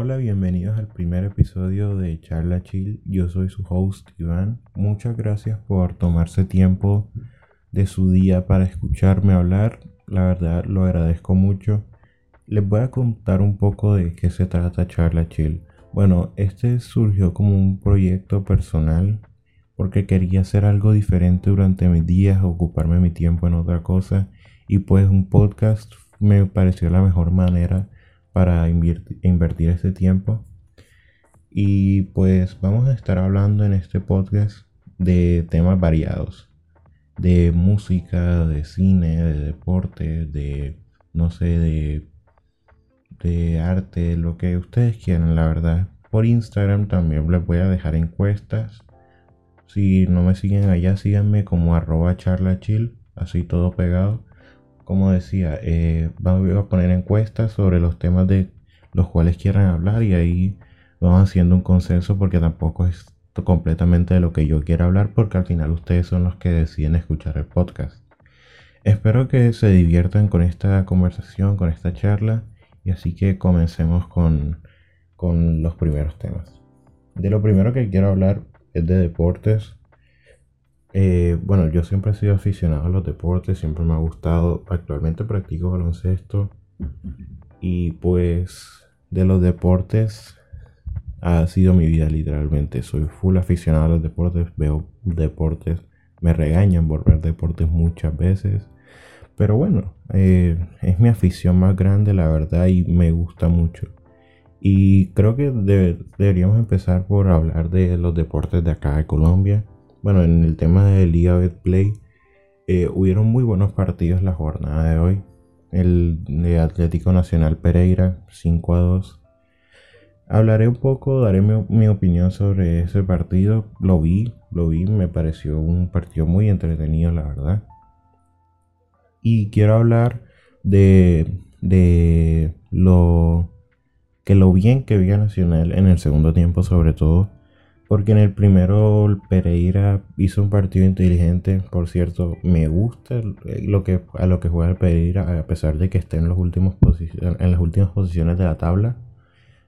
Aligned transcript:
Hola, 0.00 0.16
bienvenidos 0.16 0.78
al 0.78 0.86
primer 0.86 1.24
episodio 1.24 1.96
de 1.96 2.20
Charla 2.20 2.62
Chill. 2.62 3.02
Yo 3.04 3.28
soy 3.28 3.48
su 3.48 3.64
host 3.68 4.10
Iván. 4.16 4.60
Muchas 4.76 5.16
gracias 5.16 5.58
por 5.66 5.94
tomarse 5.94 6.44
tiempo 6.44 7.10
de 7.72 7.84
su 7.86 8.08
día 8.08 8.46
para 8.46 8.62
escucharme 8.62 9.32
hablar. 9.32 9.80
La 10.06 10.24
verdad 10.24 10.64
lo 10.66 10.84
agradezco 10.84 11.34
mucho. 11.34 11.84
Les 12.46 12.64
voy 12.64 12.78
a 12.78 12.92
contar 12.92 13.40
un 13.40 13.56
poco 13.58 13.96
de 13.96 14.14
qué 14.14 14.30
se 14.30 14.46
trata 14.46 14.86
Charla 14.86 15.28
Chill. 15.28 15.64
Bueno, 15.92 16.32
este 16.36 16.78
surgió 16.78 17.34
como 17.34 17.56
un 17.56 17.80
proyecto 17.80 18.44
personal 18.44 19.18
porque 19.74 20.06
quería 20.06 20.42
hacer 20.42 20.64
algo 20.64 20.92
diferente 20.92 21.50
durante 21.50 21.88
mis 21.88 22.06
días, 22.06 22.44
ocuparme 22.44 23.00
mi 23.00 23.10
tiempo 23.10 23.48
en 23.48 23.54
otra 23.54 23.82
cosa 23.82 24.28
y 24.68 24.78
pues 24.78 25.08
un 25.08 25.28
podcast 25.28 25.92
me 26.20 26.46
pareció 26.46 26.88
la 26.88 27.02
mejor 27.02 27.32
manera 27.32 27.88
para 28.38 28.68
invertir 28.68 29.68
ese 29.68 29.90
tiempo. 29.90 30.46
Y 31.50 32.02
pues 32.02 32.56
vamos 32.60 32.88
a 32.88 32.92
estar 32.92 33.18
hablando 33.18 33.64
en 33.64 33.72
este 33.72 33.98
podcast 33.98 34.58
de 34.96 35.44
temas 35.50 35.80
variados, 35.80 36.48
de 37.16 37.50
música, 37.50 38.46
de 38.46 38.64
cine, 38.64 39.20
de 39.24 39.40
deporte, 39.40 40.24
de 40.26 40.78
no 41.12 41.32
sé, 41.32 41.46
de, 41.46 42.08
de 43.24 43.58
arte, 43.58 44.16
lo 44.16 44.36
que 44.36 44.56
ustedes 44.56 44.98
quieran, 44.98 45.34
la 45.34 45.48
verdad. 45.48 45.88
Por 46.08 46.24
Instagram 46.24 46.86
también 46.86 47.28
les 47.28 47.44
voy 47.44 47.58
a 47.58 47.68
dejar 47.68 47.96
encuestas 47.96 48.84
si 49.66 50.06
no 50.06 50.22
me 50.22 50.36
siguen 50.36 50.70
allá, 50.70 50.96
síganme 50.96 51.44
como 51.44 51.74
arroba 51.74 52.16
charlachill, 52.16 52.96
así 53.16 53.42
todo 53.42 53.72
pegado. 53.72 54.22
Como 54.88 55.12
decía, 55.12 55.58
eh, 55.60 56.08
voy 56.18 56.50
a 56.52 56.62
poner 56.62 56.90
encuestas 56.90 57.52
sobre 57.52 57.78
los 57.78 57.98
temas 57.98 58.26
de 58.26 58.50
los 58.94 59.08
cuales 59.10 59.36
quieran 59.36 59.66
hablar 59.66 60.02
y 60.02 60.14
ahí 60.14 60.58
vamos 60.98 61.28
haciendo 61.28 61.56
un 61.56 61.60
consenso 61.60 62.16
porque 62.16 62.40
tampoco 62.40 62.86
es 62.86 63.04
completamente 63.44 64.14
de 64.14 64.20
lo 64.20 64.32
que 64.32 64.46
yo 64.46 64.64
quiera 64.64 64.86
hablar 64.86 65.12
porque 65.12 65.36
al 65.36 65.44
final 65.44 65.72
ustedes 65.72 66.06
son 66.06 66.24
los 66.24 66.36
que 66.36 66.48
deciden 66.48 66.94
escuchar 66.94 67.36
el 67.36 67.44
podcast. 67.44 68.02
Espero 68.82 69.28
que 69.28 69.52
se 69.52 69.68
diviertan 69.68 70.28
con 70.28 70.40
esta 70.40 70.86
conversación, 70.86 71.58
con 71.58 71.68
esta 71.68 71.92
charla 71.92 72.44
y 72.82 72.90
así 72.90 73.14
que 73.14 73.36
comencemos 73.36 74.08
con, 74.08 74.62
con 75.16 75.62
los 75.62 75.74
primeros 75.74 76.18
temas. 76.18 76.62
De 77.14 77.28
lo 77.28 77.42
primero 77.42 77.74
que 77.74 77.90
quiero 77.90 78.08
hablar 78.08 78.40
es 78.72 78.86
de 78.86 78.96
deportes. 78.96 79.77
Eh, 80.92 81.38
bueno, 81.42 81.68
yo 81.68 81.84
siempre 81.84 82.12
he 82.12 82.14
sido 82.14 82.34
aficionado 82.34 82.84
a 82.84 82.88
los 82.88 83.04
deportes, 83.04 83.58
siempre 83.58 83.84
me 83.84 83.94
ha 83.94 83.98
gustado. 83.98 84.64
Actualmente 84.68 85.24
practico 85.24 85.70
baloncesto. 85.70 86.50
Y 87.60 87.92
pues 87.92 88.86
de 89.10 89.24
los 89.24 89.42
deportes 89.42 90.36
ha 91.20 91.46
sido 91.46 91.74
mi 91.74 91.86
vida 91.86 92.08
literalmente. 92.08 92.82
Soy 92.82 93.04
full 93.04 93.36
aficionado 93.36 93.86
a 93.86 93.88
los 93.88 94.02
deportes, 94.02 94.48
veo 94.56 94.88
deportes, 95.02 95.80
me 96.20 96.32
regañan 96.32 96.88
por 96.88 97.04
ver 97.04 97.20
deportes 97.20 97.68
muchas 97.68 98.16
veces. 98.16 98.68
Pero 99.36 99.56
bueno, 99.56 99.94
eh, 100.12 100.58
es 100.82 100.98
mi 100.98 101.08
afición 101.08 101.58
más 101.58 101.76
grande, 101.76 102.12
la 102.12 102.28
verdad, 102.28 102.66
y 102.66 102.84
me 102.84 103.12
gusta 103.12 103.48
mucho. 103.48 103.88
Y 104.60 105.12
creo 105.12 105.36
que 105.36 105.52
deberíamos 105.52 106.58
empezar 106.58 107.06
por 107.06 107.28
hablar 107.28 107.70
de 107.70 107.96
los 107.96 108.14
deportes 108.14 108.64
de 108.64 108.72
acá 108.72 108.96
de 108.96 109.06
Colombia. 109.06 109.64
Bueno, 110.02 110.22
en 110.22 110.44
el 110.44 110.56
tema 110.56 110.86
de 110.86 111.06
Liga 111.06 111.36
Betplay, 111.36 111.92
eh, 112.68 112.88
hubieron 112.92 113.26
muy 113.26 113.42
buenos 113.42 113.72
partidos 113.72 114.22
la 114.22 114.32
jornada 114.32 114.90
de 114.90 114.98
hoy. 114.98 115.22
El 115.72 116.24
de 116.24 116.60
Atlético 116.60 117.12
Nacional 117.12 117.56
Pereira, 117.58 118.24
5 118.28 118.74
a 118.74 118.78
2. 118.78 119.20
Hablaré 120.28 120.68
un 120.68 120.76
poco, 120.76 121.20
daré 121.20 121.40
mi, 121.40 121.88
opinión 121.88 122.30
sobre 122.30 122.80
ese 122.80 123.02
partido. 123.02 123.66
Lo 123.80 124.00
vi, 124.00 124.34
lo 124.50 124.68
vi, 124.68 124.84
me 124.84 125.08
pareció 125.08 125.58
un 125.58 125.90
partido 125.90 126.26
muy 126.26 126.48
entretenido, 126.48 127.10
la 127.10 127.22
verdad. 127.22 127.62
Y 129.22 129.50
quiero 129.50 129.74
hablar 129.74 130.22
de, 130.62 131.40
de 131.60 132.54
lo 132.70 133.50
que 134.24 134.34
lo 134.34 134.52
bien 134.52 134.84
que 134.84 134.98
vi 134.98 135.10
a 135.10 135.16
Nacional 135.16 135.72
en 135.72 135.86
el 135.86 135.98
segundo 135.98 136.34
tiempo 136.34 136.62
sobre 136.62 136.92
todo, 136.92 137.30
porque 137.88 138.12
en 138.12 138.18
el 138.18 138.32
primero 138.34 139.20
Pereira 139.28 140.02
hizo 140.16 140.42
un 140.42 140.50
partido 140.50 140.84
inteligente, 140.86 141.62
por 141.70 141.88
cierto, 141.88 142.36
me 142.42 142.68
gusta 142.68 143.22
lo 143.62 143.82
que, 143.82 144.02
a 144.14 144.26
lo 144.26 144.40
que 144.40 144.48
juega 144.48 144.70
el 144.70 144.76
Pereira 144.76 145.38
a 145.38 145.46
pesar 145.46 145.78
de 145.78 145.88
que 145.90 145.98
esté 145.98 146.18
en, 146.18 146.24
en 146.24 146.28
las 146.30 146.38
últimas 146.38 146.74
posiciones 147.90 148.38
de 148.38 148.44
la 148.44 148.58
tabla, 148.58 148.96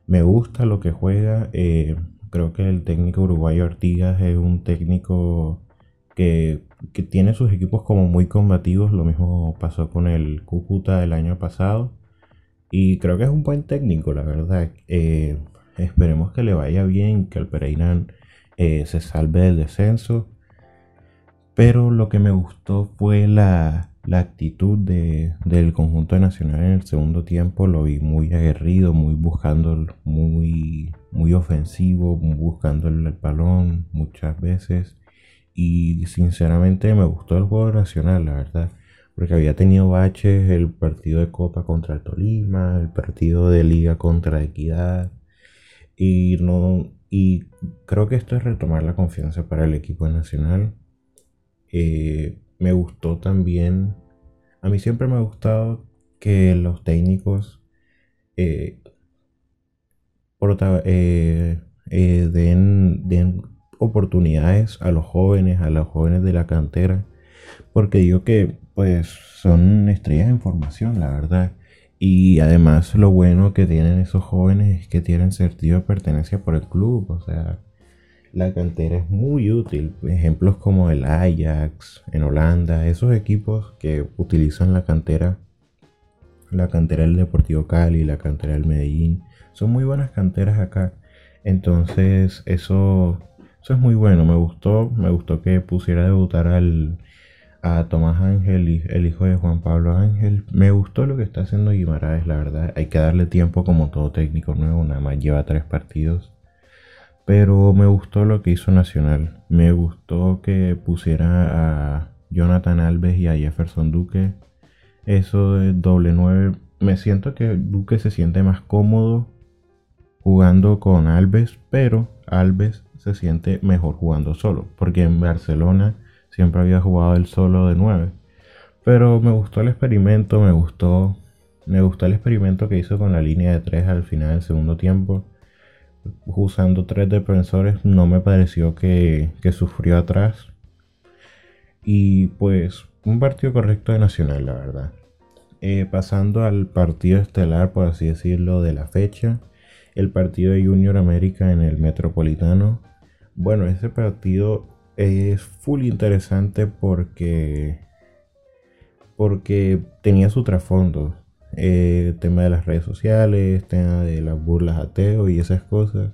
me 0.06 0.22
gusta 0.22 0.66
lo 0.66 0.80
que 0.80 0.90
juega, 0.90 1.50
eh, 1.52 1.96
creo 2.30 2.52
que 2.52 2.68
el 2.68 2.84
técnico 2.84 3.22
uruguayo 3.22 3.64
Artigas 3.64 4.20
es 4.20 4.36
un 4.36 4.64
técnico 4.64 5.60
que, 6.14 6.62
que 6.92 7.02
tiene 7.02 7.34
sus 7.34 7.52
equipos 7.52 7.82
como 7.84 8.06
muy 8.08 8.26
combativos, 8.26 8.92
lo 8.92 9.04
mismo 9.04 9.56
pasó 9.60 9.90
con 9.90 10.08
el 10.08 10.42
Cúcuta 10.44 11.02
el 11.04 11.12
año 11.12 11.38
pasado. 11.38 11.92
Y 12.70 12.98
creo 12.98 13.18
que 13.18 13.24
es 13.24 13.30
un 13.30 13.42
buen 13.42 13.64
técnico, 13.64 14.12
la 14.12 14.22
verdad. 14.22 14.70
Eh, 14.88 15.38
esperemos 15.76 16.32
que 16.32 16.42
le 16.42 16.54
vaya 16.54 16.84
bien, 16.84 17.26
que 17.26 17.38
el 17.38 17.46
Pereira 17.46 18.04
eh, 18.56 18.84
se 18.86 19.00
salve 19.00 19.40
del 19.42 19.56
descenso. 19.56 20.28
Pero 21.54 21.90
lo 21.90 22.08
que 22.08 22.18
me 22.18 22.30
gustó 22.30 22.86
fue 22.96 23.26
la, 23.28 23.90
actitud 24.12 24.78
del 24.78 25.72
conjunto 25.72 26.18
nacional 26.18 26.64
en 26.64 26.72
el 26.72 26.82
segundo 26.82 27.24
tiempo. 27.24 27.66
Lo 27.66 27.84
vi 27.84 28.00
muy 28.00 28.32
aguerrido, 28.32 28.92
muy 28.92 29.14
buscando, 29.14 29.86
muy, 30.04 30.94
muy 31.12 31.34
ofensivo, 31.34 32.16
buscando 32.16 32.88
el 32.88 33.12
balón 33.12 33.86
muchas 33.92 34.40
veces. 34.40 34.96
Y 35.54 36.06
sinceramente 36.06 36.94
me 36.94 37.04
gustó 37.04 37.36
el 37.36 37.44
juego 37.44 37.72
nacional, 37.72 38.24
la 38.24 38.34
verdad 38.34 38.70
porque 39.20 39.34
había 39.34 39.54
tenido 39.54 39.90
baches 39.90 40.50
el 40.50 40.70
partido 40.70 41.20
de 41.20 41.30
Copa 41.30 41.64
contra 41.64 41.94
el 41.94 42.02
Tolima, 42.02 42.78
el 42.80 42.88
partido 42.88 43.50
de 43.50 43.64
Liga 43.64 43.98
contra 43.98 44.42
Equidad, 44.42 45.12
y, 46.02 46.38
no, 46.40 46.94
y 47.10 47.44
creo 47.84 48.08
que 48.08 48.16
esto 48.16 48.34
es 48.34 48.42
retomar 48.42 48.82
la 48.82 48.96
confianza 48.96 49.48
para 49.48 49.66
el 49.66 49.74
equipo 49.74 50.08
nacional. 50.08 50.74
Eh, 51.70 52.40
me 52.58 52.72
gustó 52.72 53.18
también, 53.18 53.94
a 54.62 54.70
mí 54.70 54.78
siempre 54.78 55.08
me 55.08 55.16
ha 55.16 55.20
gustado 55.20 55.84
que 56.18 56.54
los 56.54 56.84
técnicos 56.84 57.60
eh, 58.38 58.80
eh, 61.90 62.30
den, 62.32 63.06
den 63.06 63.42
oportunidades 63.78 64.78
a 64.80 64.92
los 64.92 65.04
jóvenes, 65.04 65.60
a 65.60 65.68
los 65.68 65.86
jóvenes 65.86 66.22
de 66.22 66.32
la 66.32 66.46
cantera, 66.46 67.04
porque 67.74 67.98
digo 67.98 68.24
que 68.24 68.58
pues 68.74 69.08
son 69.34 69.90
estrellas 69.90 70.30
en 70.30 70.40
formación, 70.40 70.98
la 70.98 71.10
verdad. 71.10 71.52
Y 72.02 72.40
además 72.40 72.94
lo 72.94 73.10
bueno 73.10 73.52
que 73.52 73.66
tienen 73.66 74.00
esos 74.00 74.24
jóvenes 74.24 74.80
es 74.80 74.88
que 74.88 75.02
tienen 75.02 75.32
sentido 75.32 75.80
de 75.80 75.84
pertenencia 75.84 76.42
por 76.42 76.54
el 76.54 76.62
club. 76.62 77.10
O 77.10 77.20
sea, 77.20 77.58
la 78.32 78.54
cantera 78.54 78.96
es 78.96 79.10
muy 79.10 79.52
útil. 79.52 79.92
Ejemplos 80.08 80.56
como 80.56 80.90
el 80.90 81.04
Ajax 81.04 82.02
en 82.10 82.22
Holanda, 82.22 82.86
esos 82.86 83.12
equipos 83.12 83.74
que 83.78 84.08
utilizan 84.16 84.72
la 84.72 84.86
cantera, 84.86 85.40
la 86.50 86.68
cantera 86.68 87.02
del 87.02 87.16
Deportivo 87.16 87.66
Cali, 87.66 88.02
la 88.04 88.16
cantera 88.16 88.54
del 88.54 88.64
Medellín, 88.66 89.22
son 89.52 89.70
muy 89.70 89.84
buenas 89.84 90.10
canteras 90.10 90.58
acá. 90.58 90.94
Entonces 91.44 92.42
eso, 92.46 93.18
eso 93.62 93.74
es 93.74 93.78
muy 93.78 93.94
bueno. 93.94 94.24
Me 94.24 94.36
gustó, 94.36 94.88
me 94.88 95.10
gustó 95.10 95.42
que 95.42 95.60
pusiera 95.60 96.00
a 96.00 96.06
debutar 96.06 96.46
al 96.46 96.96
a 97.62 97.84
Tomás 97.88 98.20
Ángel, 98.20 98.82
el 98.88 99.06
hijo 99.06 99.24
de 99.24 99.36
Juan 99.36 99.60
Pablo 99.60 99.96
Ángel. 99.96 100.44
Me 100.52 100.70
gustó 100.70 101.06
lo 101.06 101.16
que 101.16 101.22
está 101.22 101.42
haciendo 101.42 101.72
Guimaraes, 101.72 102.26
la 102.26 102.36
verdad. 102.36 102.72
Hay 102.76 102.86
que 102.86 102.98
darle 102.98 103.26
tiempo 103.26 103.64
como 103.64 103.90
todo 103.90 104.12
técnico 104.12 104.54
nuevo, 104.54 104.84
nada 104.84 105.00
más 105.00 105.18
lleva 105.18 105.44
tres 105.44 105.64
partidos. 105.64 106.32
Pero 107.26 107.72
me 107.72 107.86
gustó 107.86 108.24
lo 108.24 108.42
que 108.42 108.50
hizo 108.50 108.72
Nacional. 108.72 109.44
Me 109.48 109.72
gustó 109.72 110.40
que 110.42 110.76
pusiera 110.76 111.98
a 111.98 112.08
Jonathan 112.30 112.80
Alves 112.80 113.18
y 113.18 113.28
a 113.28 113.36
Jefferson 113.36 113.92
Duque. 113.92 114.32
Eso 115.06 115.54
de 115.54 115.72
doble 115.72 116.12
nueve. 116.12 116.56
Me 116.80 116.96
siento 116.96 117.34
que 117.34 117.56
Duque 117.56 117.98
se 117.98 118.10
siente 118.10 118.42
más 118.42 118.62
cómodo 118.62 119.28
jugando 120.20 120.80
con 120.80 121.06
Alves, 121.06 121.58
pero 121.70 122.08
Alves 122.26 122.84
se 122.96 123.14
siente 123.14 123.60
mejor 123.62 123.94
jugando 123.94 124.34
solo. 124.34 124.66
Porque 124.76 125.02
en 125.02 125.20
Barcelona 125.20 125.94
Siempre 126.30 126.60
había 126.62 126.80
jugado 126.80 127.16
el 127.16 127.26
solo 127.26 127.68
de 127.68 127.74
9. 127.74 128.10
Pero 128.84 129.20
me 129.20 129.30
gustó 129.30 129.60
el 129.60 129.68
experimento, 129.68 130.40
me 130.40 130.52
gustó, 130.52 131.16
me 131.66 131.80
gustó 131.82 132.06
el 132.06 132.14
experimento 132.14 132.68
que 132.68 132.78
hizo 132.78 132.98
con 132.98 133.12
la 133.12 133.20
línea 133.20 133.52
de 133.52 133.60
3 133.60 133.88
al 133.88 134.04
final 134.04 134.30
del 134.30 134.42
segundo 134.42 134.76
tiempo. 134.76 135.24
Usando 136.24 136.86
tres 136.86 137.08
defensores 137.08 137.84
no 137.84 138.06
me 138.06 138.20
pareció 138.20 138.74
que, 138.74 139.30
sufrió 139.52 139.98
atrás. 139.98 140.48
Y 141.84 142.28
pues 142.28 142.86
un 143.04 143.20
partido 143.20 143.52
correcto 143.52 143.92
de 143.92 143.98
Nacional, 143.98 144.46
la 144.46 144.52
verdad. 144.54 144.92
Eh, 145.60 145.86
pasando 145.90 146.44
al 146.44 146.66
partido 146.66 147.20
estelar, 147.20 147.72
por 147.72 147.88
así 147.88 148.06
decirlo, 148.06 148.62
de 148.62 148.72
la 148.72 148.86
fecha. 148.86 149.40
el 149.94 150.10
partido 150.10 150.52
de 150.52 150.64
Junior 150.64 150.96
América 150.96 151.52
en 151.52 151.60
el 151.60 151.76
Metropolitano. 151.78 152.80
Bueno, 153.34 153.66
ese 153.66 153.88
partido 153.90 154.68
es 155.00 155.40
full 155.42 155.82
interesante 155.84 156.66
porque 156.66 157.78
porque 159.16 159.80
tenía 160.02 160.30
su 160.30 160.44
trasfondo. 160.44 161.14
Eh, 161.56 162.14
tema 162.20 162.42
de 162.42 162.50
las 162.50 162.64
redes 162.64 162.84
sociales, 162.84 163.66
tema 163.66 164.02
de 164.02 164.22
las 164.22 164.42
burlas 164.42 164.78
ateo 164.78 165.28
y 165.28 165.38
esas 165.38 165.62
cosas. 165.62 166.12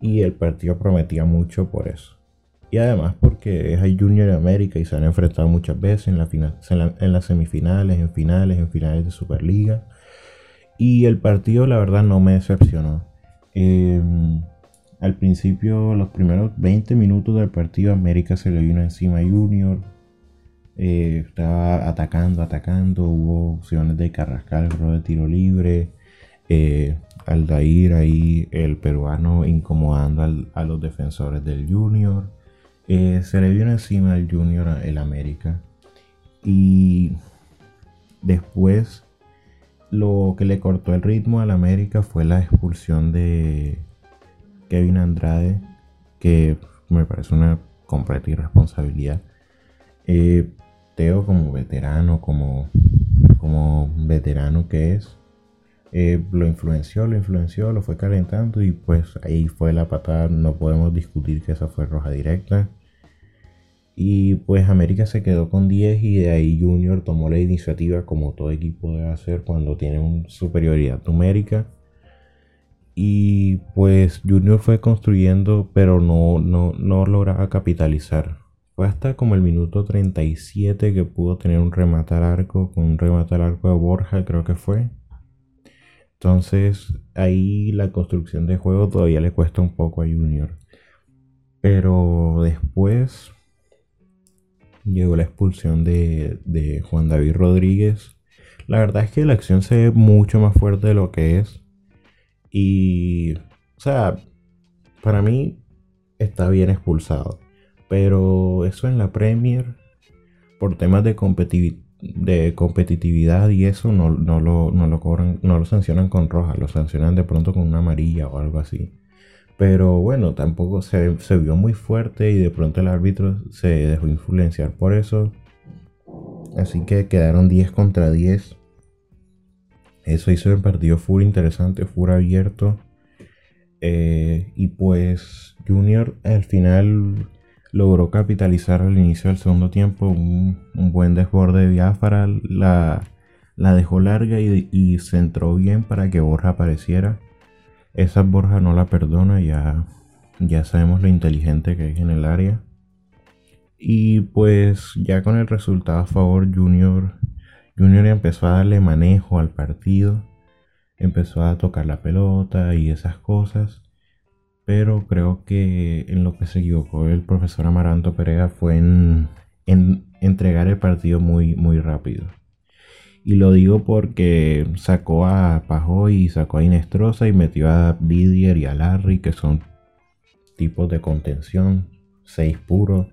Y 0.00 0.22
el 0.22 0.32
partido 0.32 0.78
prometía 0.78 1.24
mucho 1.24 1.70
por 1.70 1.88
eso. 1.88 2.16
Y 2.70 2.78
además 2.78 3.14
porque 3.20 3.74
es 3.74 3.82
el 3.82 3.98
Junior 3.98 4.30
América 4.30 4.78
y 4.78 4.84
se 4.84 4.96
han 4.96 5.04
enfrentado 5.04 5.46
muchas 5.46 5.78
veces 5.80 6.08
en, 6.08 6.18
la 6.18 6.28
en, 6.32 7.12
las 7.12 7.24
semifinales, 7.26 8.00
en 8.00 8.10
finales, 8.10 8.58
en 8.58 8.70
finales 8.70 9.04
de 9.04 9.10
Superliga. 9.10 9.84
Y 10.78 11.04
el 11.04 11.18
partido 11.18 11.66
la 11.66 11.78
verdad 11.78 12.02
no 12.02 12.18
me 12.18 12.32
decepcionó. 12.32 13.04
Em, 13.54 14.42
al 15.02 15.16
principio, 15.16 15.96
los 15.96 16.10
primeros 16.10 16.52
20 16.58 16.94
minutos 16.94 17.34
del 17.34 17.50
partido, 17.50 17.92
América 17.92 18.36
se 18.36 18.52
le 18.52 18.60
vino 18.60 18.80
encima 18.80 19.18
a 19.18 19.22
Junior. 19.22 19.80
Eh, 20.76 21.24
estaba 21.26 21.88
atacando, 21.88 22.40
atacando. 22.40 23.06
Hubo 23.08 23.54
opciones 23.54 23.96
de 23.96 24.12
Carrascal, 24.12 24.68
de 24.68 25.00
tiro 25.00 25.26
libre. 25.26 25.90
Eh, 26.48 26.96
Aldair 27.26 27.94
ahí, 27.94 28.46
el 28.52 28.76
peruano, 28.76 29.44
incomodando 29.44 30.48
a 30.54 30.64
los 30.64 30.80
defensores 30.80 31.44
del 31.44 31.68
Junior. 31.68 32.30
Eh, 32.86 33.22
se 33.24 33.40
le 33.40 33.50
vino 33.50 33.72
encima 33.72 34.14
al 34.14 34.30
Junior 34.30 34.68
el 34.84 34.98
América. 34.98 35.60
Y 36.44 37.14
después 38.22 39.02
lo 39.90 40.36
que 40.38 40.44
le 40.44 40.60
cortó 40.60 40.94
el 40.94 41.02
ritmo 41.02 41.40
al 41.40 41.50
América 41.50 42.02
fue 42.02 42.24
la 42.24 42.38
expulsión 42.38 43.10
de 43.10 43.80
Kevin 44.72 44.96
Andrade, 44.96 45.60
que 46.18 46.56
me 46.88 47.04
parece 47.04 47.34
una 47.34 47.60
completa 47.84 48.30
irresponsabilidad. 48.30 49.20
Eh, 50.06 50.48
Teo 50.94 51.26
como 51.26 51.52
veterano, 51.52 52.22
como, 52.22 52.70
como 53.36 53.92
veterano 53.94 54.70
que 54.70 54.94
es, 54.94 55.18
eh, 55.92 56.24
lo 56.32 56.46
influenció, 56.46 57.06
lo 57.06 57.18
influenció, 57.18 57.70
lo 57.72 57.82
fue 57.82 57.98
calentando 57.98 58.62
y 58.62 58.72
pues 58.72 59.18
ahí 59.22 59.46
fue 59.46 59.74
la 59.74 59.88
patada. 59.88 60.28
No 60.28 60.56
podemos 60.56 60.94
discutir 60.94 61.42
que 61.42 61.52
esa 61.52 61.68
fue 61.68 61.84
roja 61.84 62.08
directa. 62.08 62.70
Y 63.94 64.36
pues 64.36 64.70
América 64.70 65.04
se 65.04 65.22
quedó 65.22 65.50
con 65.50 65.68
10 65.68 66.02
y 66.02 66.16
de 66.16 66.30
ahí 66.30 66.58
Junior 66.58 67.04
tomó 67.04 67.28
la 67.28 67.38
iniciativa 67.38 68.06
como 68.06 68.32
todo 68.32 68.50
equipo 68.50 68.90
debe 68.90 69.10
hacer 69.10 69.42
cuando 69.42 69.76
tiene 69.76 69.98
una 69.98 70.30
superioridad 70.30 71.02
numérica. 71.04 71.66
Y 72.94 73.58
pues 73.74 74.22
Junior 74.26 74.58
fue 74.58 74.80
construyendo 74.80 75.70
pero 75.72 76.00
no, 76.00 76.38
no, 76.40 76.72
no 76.78 77.06
lograba 77.06 77.48
capitalizar. 77.48 78.38
Fue 78.74 78.86
hasta 78.86 79.14
como 79.14 79.34
el 79.34 79.42
minuto 79.42 79.84
37 79.84 80.94
que 80.94 81.04
pudo 81.04 81.38
tener 81.38 81.58
un 81.58 81.72
remate 81.72 82.14
al 82.14 82.24
arco, 82.24 82.72
con 82.72 82.84
un 82.84 82.98
remate 82.98 83.34
al 83.34 83.42
arco 83.42 83.68
de 83.68 83.74
Borja 83.74 84.24
creo 84.24 84.44
que 84.44 84.54
fue 84.54 84.90
entonces 86.22 86.94
ahí 87.16 87.72
la 87.72 87.90
construcción 87.90 88.46
de 88.46 88.56
juego 88.56 88.88
todavía 88.88 89.20
le 89.20 89.32
cuesta 89.32 89.60
un 89.60 89.74
poco 89.74 90.02
a 90.02 90.06
Junior. 90.06 90.56
Pero 91.60 92.42
después 92.44 93.32
llegó 94.84 95.16
la 95.16 95.24
expulsión 95.24 95.82
de, 95.82 96.80
Juan 96.88 97.08
David 97.08 97.32
Rodríguez. 97.32 98.16
La 98.68 98.78
verdad 98.78 99.02
es 99.02 99.10
que 99.10 99.24
la 99.24 99.32
acción 99.32 99.62
se 99.62 99.74
ve 99.76 99.90
mucho 99.90 100.38
más 100.38 100.54
fuerte 100.54 100.86
de 100.86 100.94
lo 100.94 101.10
que 101.10 101.40
es. 101.40 101.61
Y, 102.52 103.34
o 103.34 103.80
sea, 103.80 104.16
para 105.02 105.22
mí 105.22 105.58
está 106.18 106.48
bien 106.50 106.70
expulsado. 106.70 107.40
Pero 107.88 108.64
eso 108.66 108.86
en 108.88 108.98
la 108.98 109.10
Premier, 109.10 109.76
por 110.60 110.76
temas 110.76 111.02
de 111.02 111.16
competitividad 112.54 113.48
y 113.48 113.64
eso 113.64 113.92
no, 113.92 114.10
no, 114.10 114.40
lo, 114.40 114.70
no 114.70 114.86
lo 114.86 115.00
cobran, 115.00 115.40
no 115.42 115.58
lo 115.58 115.64
sancionan 115.64 116.08
con 116.08 116.28
roja, 116.30 116.54
lo 116.56 116.68
sancionan 116.68 117.14
de 117.14 117.24
pronto 117.24 117.52
con 117.52 117.62
una 117.62 117.78
amarilla 117.78 118.28
o 118.28 118.38
algo 118.38 118.58
así. 118.60 118.92
Pero 119.58 119.98
bueno, 119.98 120.34
tampoco 120.34 120.82
se, 120.82 121.18
se 121.18 121.38
vio 121.38 121.56
muy 121.56 121.72
fuerte 121.74 122.30
y 122.30 122.38
de 122.38 122.50
pronto 122.50 122.80
el 122.80 122.88
árbitro 122.88 123.42
se 123.50 123.68
dejó 123.68 124.08
influenciar 124.08 124.72
por 124.72 124.94
eso. 124.94 125.32
Así 126.56 126.84
que 126.84 127.08
quedaron 127.08 127.48
10 127.48 127.70
contra 127.72 128.10
10. 128.10 128.56
Eso 130.04 130.30
hizo 130.30 130.52
el 130.52 130.60
partido 130.60 130.98
full 130.98 131.22
interesante, 131.22 131.84
full 131.86 132.10
abierto. 132.10 132.78
Eh, 133.80 134.52
y 134.54 134.68
pues 134.68 135.56
Junior 135.66 136.16
al 136.22 136.44
final 136.44 137.28
logró 137.72 138.10
capitalizar 138.10 138.82
al 138.82 138.96
inicio 138.96 139.28
del 139.28 139.38
segundo 139.38 139.70
tiempo 139.70 140.08
un, 140.08 140.58
buen 140.74 141.14
desborde 141.14 141.62
de 141.62 141.68
Biafara, 141.70 142.28
la, 142.44 143.02
la 143.56 143.74
dejó 143.74 143.98
larga 144.00 144.40
y, 144.40 144.68
y, 144.70 144.98
centró 144.98 145.54
bien 145.56 145.82
para 145.82 146.10
que 146.10 146.20
Borja 146.20 146.50
apareciera. 146.50 147.18
Esa 147.94 148.22
Borja 148.22 148.60
no 148.60 148.74
la 148.74 148.86
perdona, 148.86 149.40
ya, 149.40 149.86
ya 150.38 150.64
sabemos 150.64 151.02
lo 151.02 151.08
inteligente 151.08 151.76
que 151.76 151.90
es 151.90 151.98
en 151.98 152.10
el 152.10 152.24
área. 152.24 152.62
Y 153.78 154.20
pues 154.20 154.92
ya 154.96 155.22
con 155.22 155.36
el 155.36 155.48
resultado 155.48 155.98
a 155.98 156.06
favor, 156.06 156.54
Junior, 156.54 157.14
Junior 157.76 158.06
empezó 158.06 158.46
a 158.46 158.58
darle 158.58 158.80
manejo 158.80 159.38
al 159.38 159.50
partido, 159.50 160.22
empezó 160.96 161.42
a 161.42 161.58
tocar 161.58 161.86
la 161.86 162.02
pelota 162.02 162.74
y 162.74 162.90
esas 162.90 163.16
cosas 163.16 163.82
pero 164.64 165.06
creo 165.06 165.44
que 165.44 166.06
en 166.08 166.24
lo 166.24 166.36
que 166.38 166.46
se 166.46 166.60
equivocó 166.60 167.08
el 167.08 167.22
profesor 167.22 167.66
Amaranto 167.66 168.14
Perea 168.14 168.48
fue 168.48 168.76
en, 168.76 169.28
entregar 169.66 170.68
el 170.68 170.78
partido 170.78 171.20
muy, 171.20 171.56
muy 171.56 171.80
rápido. 171.80 172.26
Y 173.24 173.36
lo 173.36 173.52
digo 173.52 173.84
porque 173.84 174.66
sacó 174.76 175.26
a 175.26 175.64
Pajo 175.68 176.08
y 176.08 176.28
sacó 176.28 176.58
a 176.58 176.64
Inestrosa 176.64 177.28
y 177.28 177.32
metió 177.32 177.68
a 177.68 177.96
Didier 178.00 178.56
y 178.56 178.66
a 178.66 178.74
Larry, 178.74 179.20
que 179.20 179.32
son 179.32 179.62
tipos 180.56 180.88
de 180.88 181.00
contención, 181.00 181.88
seis 182.24 182.58
puros. 182.58 183.08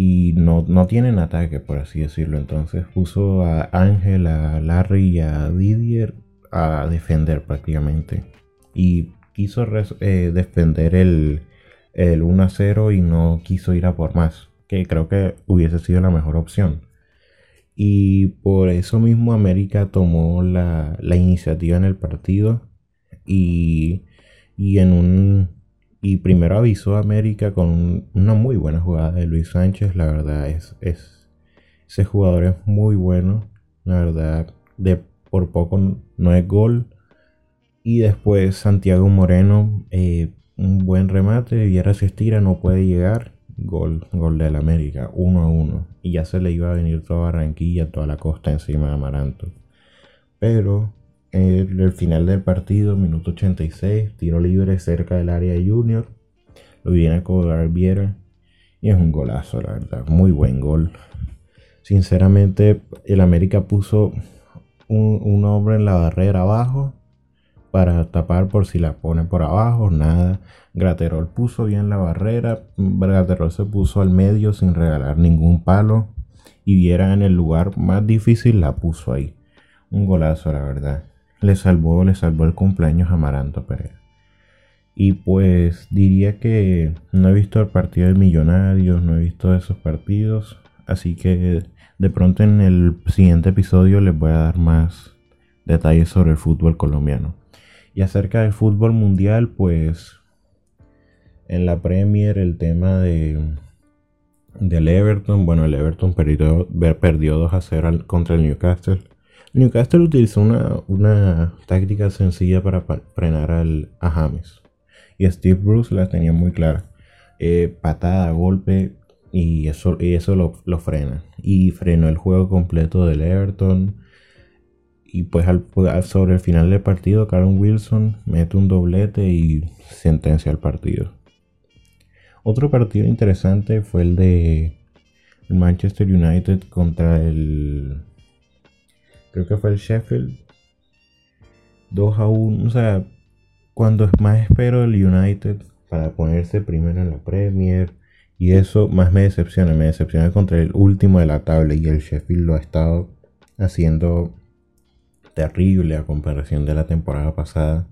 Y 0.00 0.32
no, 0.36 0.64
no 0.68 0.86
tienen 0.86 1.18
ataque, 1.18 1.58
por 1.58 1.78
así 1.78 1.98
decirlo. 1.98 2.38
Entonces 2.38 2.86
puso 2.94 3.42
a 3.42 3.68
Ángel, 3.72 4.28
a 4.28 4.60
Larry 4.60 5.08
y 5.08 5.18
a 5.18 5.50
Didier 5.50 6.14
a 6.52 6.86
defender 6.88 7.42
prácticamente. 7.42 8.22
Y 8.74 9.10
quiso 9.34 9.66
eh, 9.98 10.30
defender 10.32 10.94
el, 10.94 11.42
el 11.94 12.22
1 12.22 12.42
a 12.44 12.48
0 12.48 12.92
y 12.92 13.00
no 13.00 13.40
quiso 13.44 13.74
ir 13.74 13.86
a 13.86 13.96
por 13.96 14.14
más, 14.14 14.50
que 14.68 14.86
creo 14.86 15.08
que 15.08 15.34
hubiese 15.46 15.80
sido 15.80 16.00
la 16.00 16.10
mejor 16.10 16.36
opción. 16.36 16.82
Y 17.74 18.26
por 18.42 18.70
eso 18.70 19.00
mismo 19.00 19.32
América 19.32 19.86
tomó 19.92 20.42
la, 20.44 20.96
iniciativa 21.02 21.76
en 21.76 21.84
el 21.84 21.96
partido 21.96 22.62
y, 23.26 24.02
en 24.56 24.92
un 24.92 25.48
y 26.00 26.18
primero 26.18 26.58
avisó 26.58 26.96
a 26.96 27.00
América 27.00 27.52
con 27.52 28.06
una 28.14 28.34
muy 28.34 28.56
buena 28.56 28.80
jugada 28.80 29.12
de 29.12 29.26
Luis 29.26 29.50
Sánchez. 29.50 29.96
La 29.96 30.06
verdad 30.06 30.48
es, 30.48 30.76
es 30.80 31.28
ese 31.88 32.04
jugador 32.04 32.44
es 32.44 32.54
muy 32.66 32.96
bueno. 32.96 33.48
La 33.84 34.00
verdad, 34.00 34.54
de 34.76 35.02
por 35.30 35.50
poco 35.50 35.98
no 36.16 36.34
es 36.34 36.46
gol, 36.46 36.86
y 37.90 38.00
después 38.00 38.56
Santiago 38.56 39.08
Moreno, 39.08 39.86
eh, 39.90 40.34
un 40.58 40.84
buen 40.84 41.08
remate, 41.08 41.64
Viera 41.64 41.94
se 41.94 42.04
estira, 42.04 42.42
no 42.42 42.60
puede 42.60 42.84
llegar. 42.84 43.32
Gol, 43.56 44.06
gol 44.12 44.36
del 44.36 44.56
América, 44.56 45.10
1 45.14 45.40
a 45.40 45.46
1. 45.48 45.86
Y 46.02 46.12
ya 46.12 46.26
se 46.26 46.38
le 46.38 46.52
iba 46.52 46.70
a 46.70 46.74
venir 46.74 47.02
toda 47.02 47.20
Barranquilla, 47.20 47.90
toda 47.90 48.06
la 48.06 48.18
costa 48.18 48.52
encima 48.52 48.88
de 48.88 48.92
Amaranto. 48.92 49.48
Pero 50.38 50.92
en 51.32 51.80
el 51.80 51.92
final 51.92 52.26
del 52.26 52.42
partido, 52.42 52.96
minuto 52.96 53.32
86, 53.32 54.16
tiro 54.16 54.40
libre 54.40 54.78
cerca 54.78 55.16
del 55.16 55.28
área 55.28 55.52
de 55.52 55.68
Junior. 55.68 56.06
Lo 56.84 56.92
viene 56.92 57.16
a 57.16 57.24
cobrar 57.24 57.68
Viera. 57.68 58.16
Y 58.80 58.90
es 58.90 58.96
un 58.96 59.12
golazo, 59.12 59.60
la 59.60 59.72
verdad. 59.72 60.06
Muy 60.06 60.30
buen 60.30 60.60
gol. 60.60 60.92
Sinceramente, 61.82 62.82
el 63.04 63.20
América 63.20 63.62
puso 63.62 64.12
un, 64.88 65.20
un 65.22 65.44
hombre 65.44 65.76
en 65.76 65.84
la 65.84 65.94
barrera 65.94 66.42
abajo 66.42 66.94
para 67.70 68.10
tapar 68.10 68.48
por 68.48 68.66
si 68.66 68.78
la 68.78 68.94
pone 68.94 69.24
por 69.24 69.42
abajo, 69.42 69.90
nada. 69.90 70.40
Graterol 70.74 71.28
puso 71.28 71.64
bien 71.64 71.90
la 71.90 71.96
barrera, 71.96 72.62
Graterol 72.76 73.50
se 73.50 73.64
puso 73.64 74.00
al 74.00 74.10
medio 74.10 74.52
sin 74.52 74.74
regalar 74.74 75.18
ningún 75.18 75.64
palo 75.64 76.08
y 76.64 76.76
viera 76.76 77.12
en 77.12 77.22
el 77.22 77.34
lugar 77.34 77.76
más 77.76 78.06
difícil 78.06 78.60
la 78.60 78.76
puso 78.76 79.12
ahí. 79.12 79.34
Un 79.90 80.06
golazo, 80.06 80.52
la 80.52 80.62
verdad. 80.62 81.07
Le 81.40 81.56
salvó, 81.56 82.04
le 82.04 82.14
salvó 82.14 82.44
el 82.44 82.54
cumpleaños 82.54 83.10
a 83.10 83.14
Amaranto 83.14 83.66
Pereira. 83.66 84.00
Y 84.94 85.12
pues 85.12 85.86
diría 85.90 86.40
que 86.40 86.94
no 87.12 87.28
he 87.28 87.32
visto 87.32 87.60
el 87.60 87.68
partido 87.68 88.08
de 88.08 88.14
Millonarios, 88.14 89.02
no 89.02 89.16
he 89.16 89.20
visto 89.20 89.54
esos 89.54 89.76
partidos. 89.76 90.58
Así 90.86 91.14
que 91.14 91.62
de 91.98 92.10
pronto 92.10 92.42
en 92.42 92.60
el 92.60 92.96
siguiente 93.06 93.50
episodio 93.50 94.00
les 94.00 94.18
voy 94.18 94.30
a 94.30 94.38
dar 94.38 94.58
más 94.58 95.14
detalles 95.64 96.08
sobre 96.08 96.32
el 96.32 96.36
fútbol 96.36 96.76
colombiano. 96.76 97.34
Y 97.94 98.02
acerca 98.02 98.42
del 98.42 98.52
fútbol 98.52 98.92
mundial, 98.92 99.50
pues 99.50 100.16
en 101.46 101.66
la 101.66 101.80
Premier 101.80 102.38
el 102.38 102.58
tema 102.58 102.98
de 102.98 103.56
del 104.60 104.88
Everton, 104.88 105.46
bueno, 105.46 105.64
el 105.64 105.74
Everton 105.74 106.14
perdió, 106.14 106.68
perdió 107.00 107.38
2 107.38 107.54
a 107.54 107.60
0 107.60 108.04
contra 108.06 108.34
el 108.34 108.42
Newcastle. 108.42 109.00
Newcastle 109.52 110.00
utilizó 110.00 110.42
una, 110.86 111.54
táctica 111.66 112.10
sencilla 112.10 112.62
para 112.62 112.82
frenar 113.14 113.50
al, 113.50 113.90
a 114.00 114.10
James. 114.10 114.60
Y 115.16 115.30
Steve 115.30 115.58
Bruce 115.60 115.94
la 115.94 116.08
tenía 116.08 116.32
muy 116.32 116.52
clara. 116.52 116.90
Eh, 117.38 117.74
patada, 117.80 118.30
golpe, 118.32 118.92
y 119.32 119.68
eso, 119.68 119.96
y 120.00 120.14
eso 120.14 120.36
lo, 120.36 120.60
lo, 120.64 120.78
frena. 120.78 121.24
Y 121.38 121.70
frenó 121.70 122.08
el 122.08 122.16
juego 122.16 122.48
completo 122.48 123.06
del 123.06 123.20
Everton. 123.20 123.96
Y 125.04 125.24
pues 125.24 125.46
al, 125.48 125.64
sobre 126.02 126.34
el 126.34 126.40
final 126.40 126.70
del 126.70 126.82
partido, 126.82 127.28
Karen 127.28 127.58
Wilson 127.58 128.18
mete 128.26 128.56
un 128.56 128.68
doblete 128.68 129.28
y 129.28 129.64
sentencia 129.88 130.52
el 130.52 130.58
partido. 130.58 131.12
Otro 132.42 132.70
partido 132.70 133.06
interesante 133.06 133.82
fue 133.82 134.02
el 134.02 134.16
de 134.16 134.78
Manchester 135.48 136.06
United 136.06 136.62
contra 136.68 137.22
el. 137.22 138.07
Creo 139.38 139.46
que 139.46 139.56
fue 139.56 139.70
el 139.70 139.76
Sheffield. 139.76 140.36
2 141.92 142.18
a 142.18 142.26
1. 142.26 142.66
O 142.66 142.70
sea, 142.70 143.06
cuando 143.72 144.10
más 144.18 144.40
espero 144.40 144.82
el 144.82 145.04
United 145.04 145.62
para 145.88 146.10
ponerse 146.10 146.60
primero 146.60 147.00
en 147.00 147.10
la 147.10 147.18
Premier. 147.18 147.92
Y 148.36 148.54
eso 148.54 148.88
más 148.88 149.12
me 149.12 149.20
decepciona. 149.20 149.74
Me 149.74 149.84
decepciona 149.84 150.32
contra 150.32 150.60
el 150.60 150.72
último 150.74 151.20
de 151.20 151.26
la 151.26 151.44
tabla. 151.44 151.74
Y 151.74 151.86
el 151.86 152.00
Sheffield 152.00 152.46
lo 152.46 152.56
ha 152.56 152.58
estado 152.58 153.10
haciendo 153.58 154.34
terrible 155.34 155.94
a 155.94 156.02
comparación 156.02 156.66
de 156.66 156.74
la 156.74 156.88
temporada 156.88 157.36
pasada. 157.36 157.86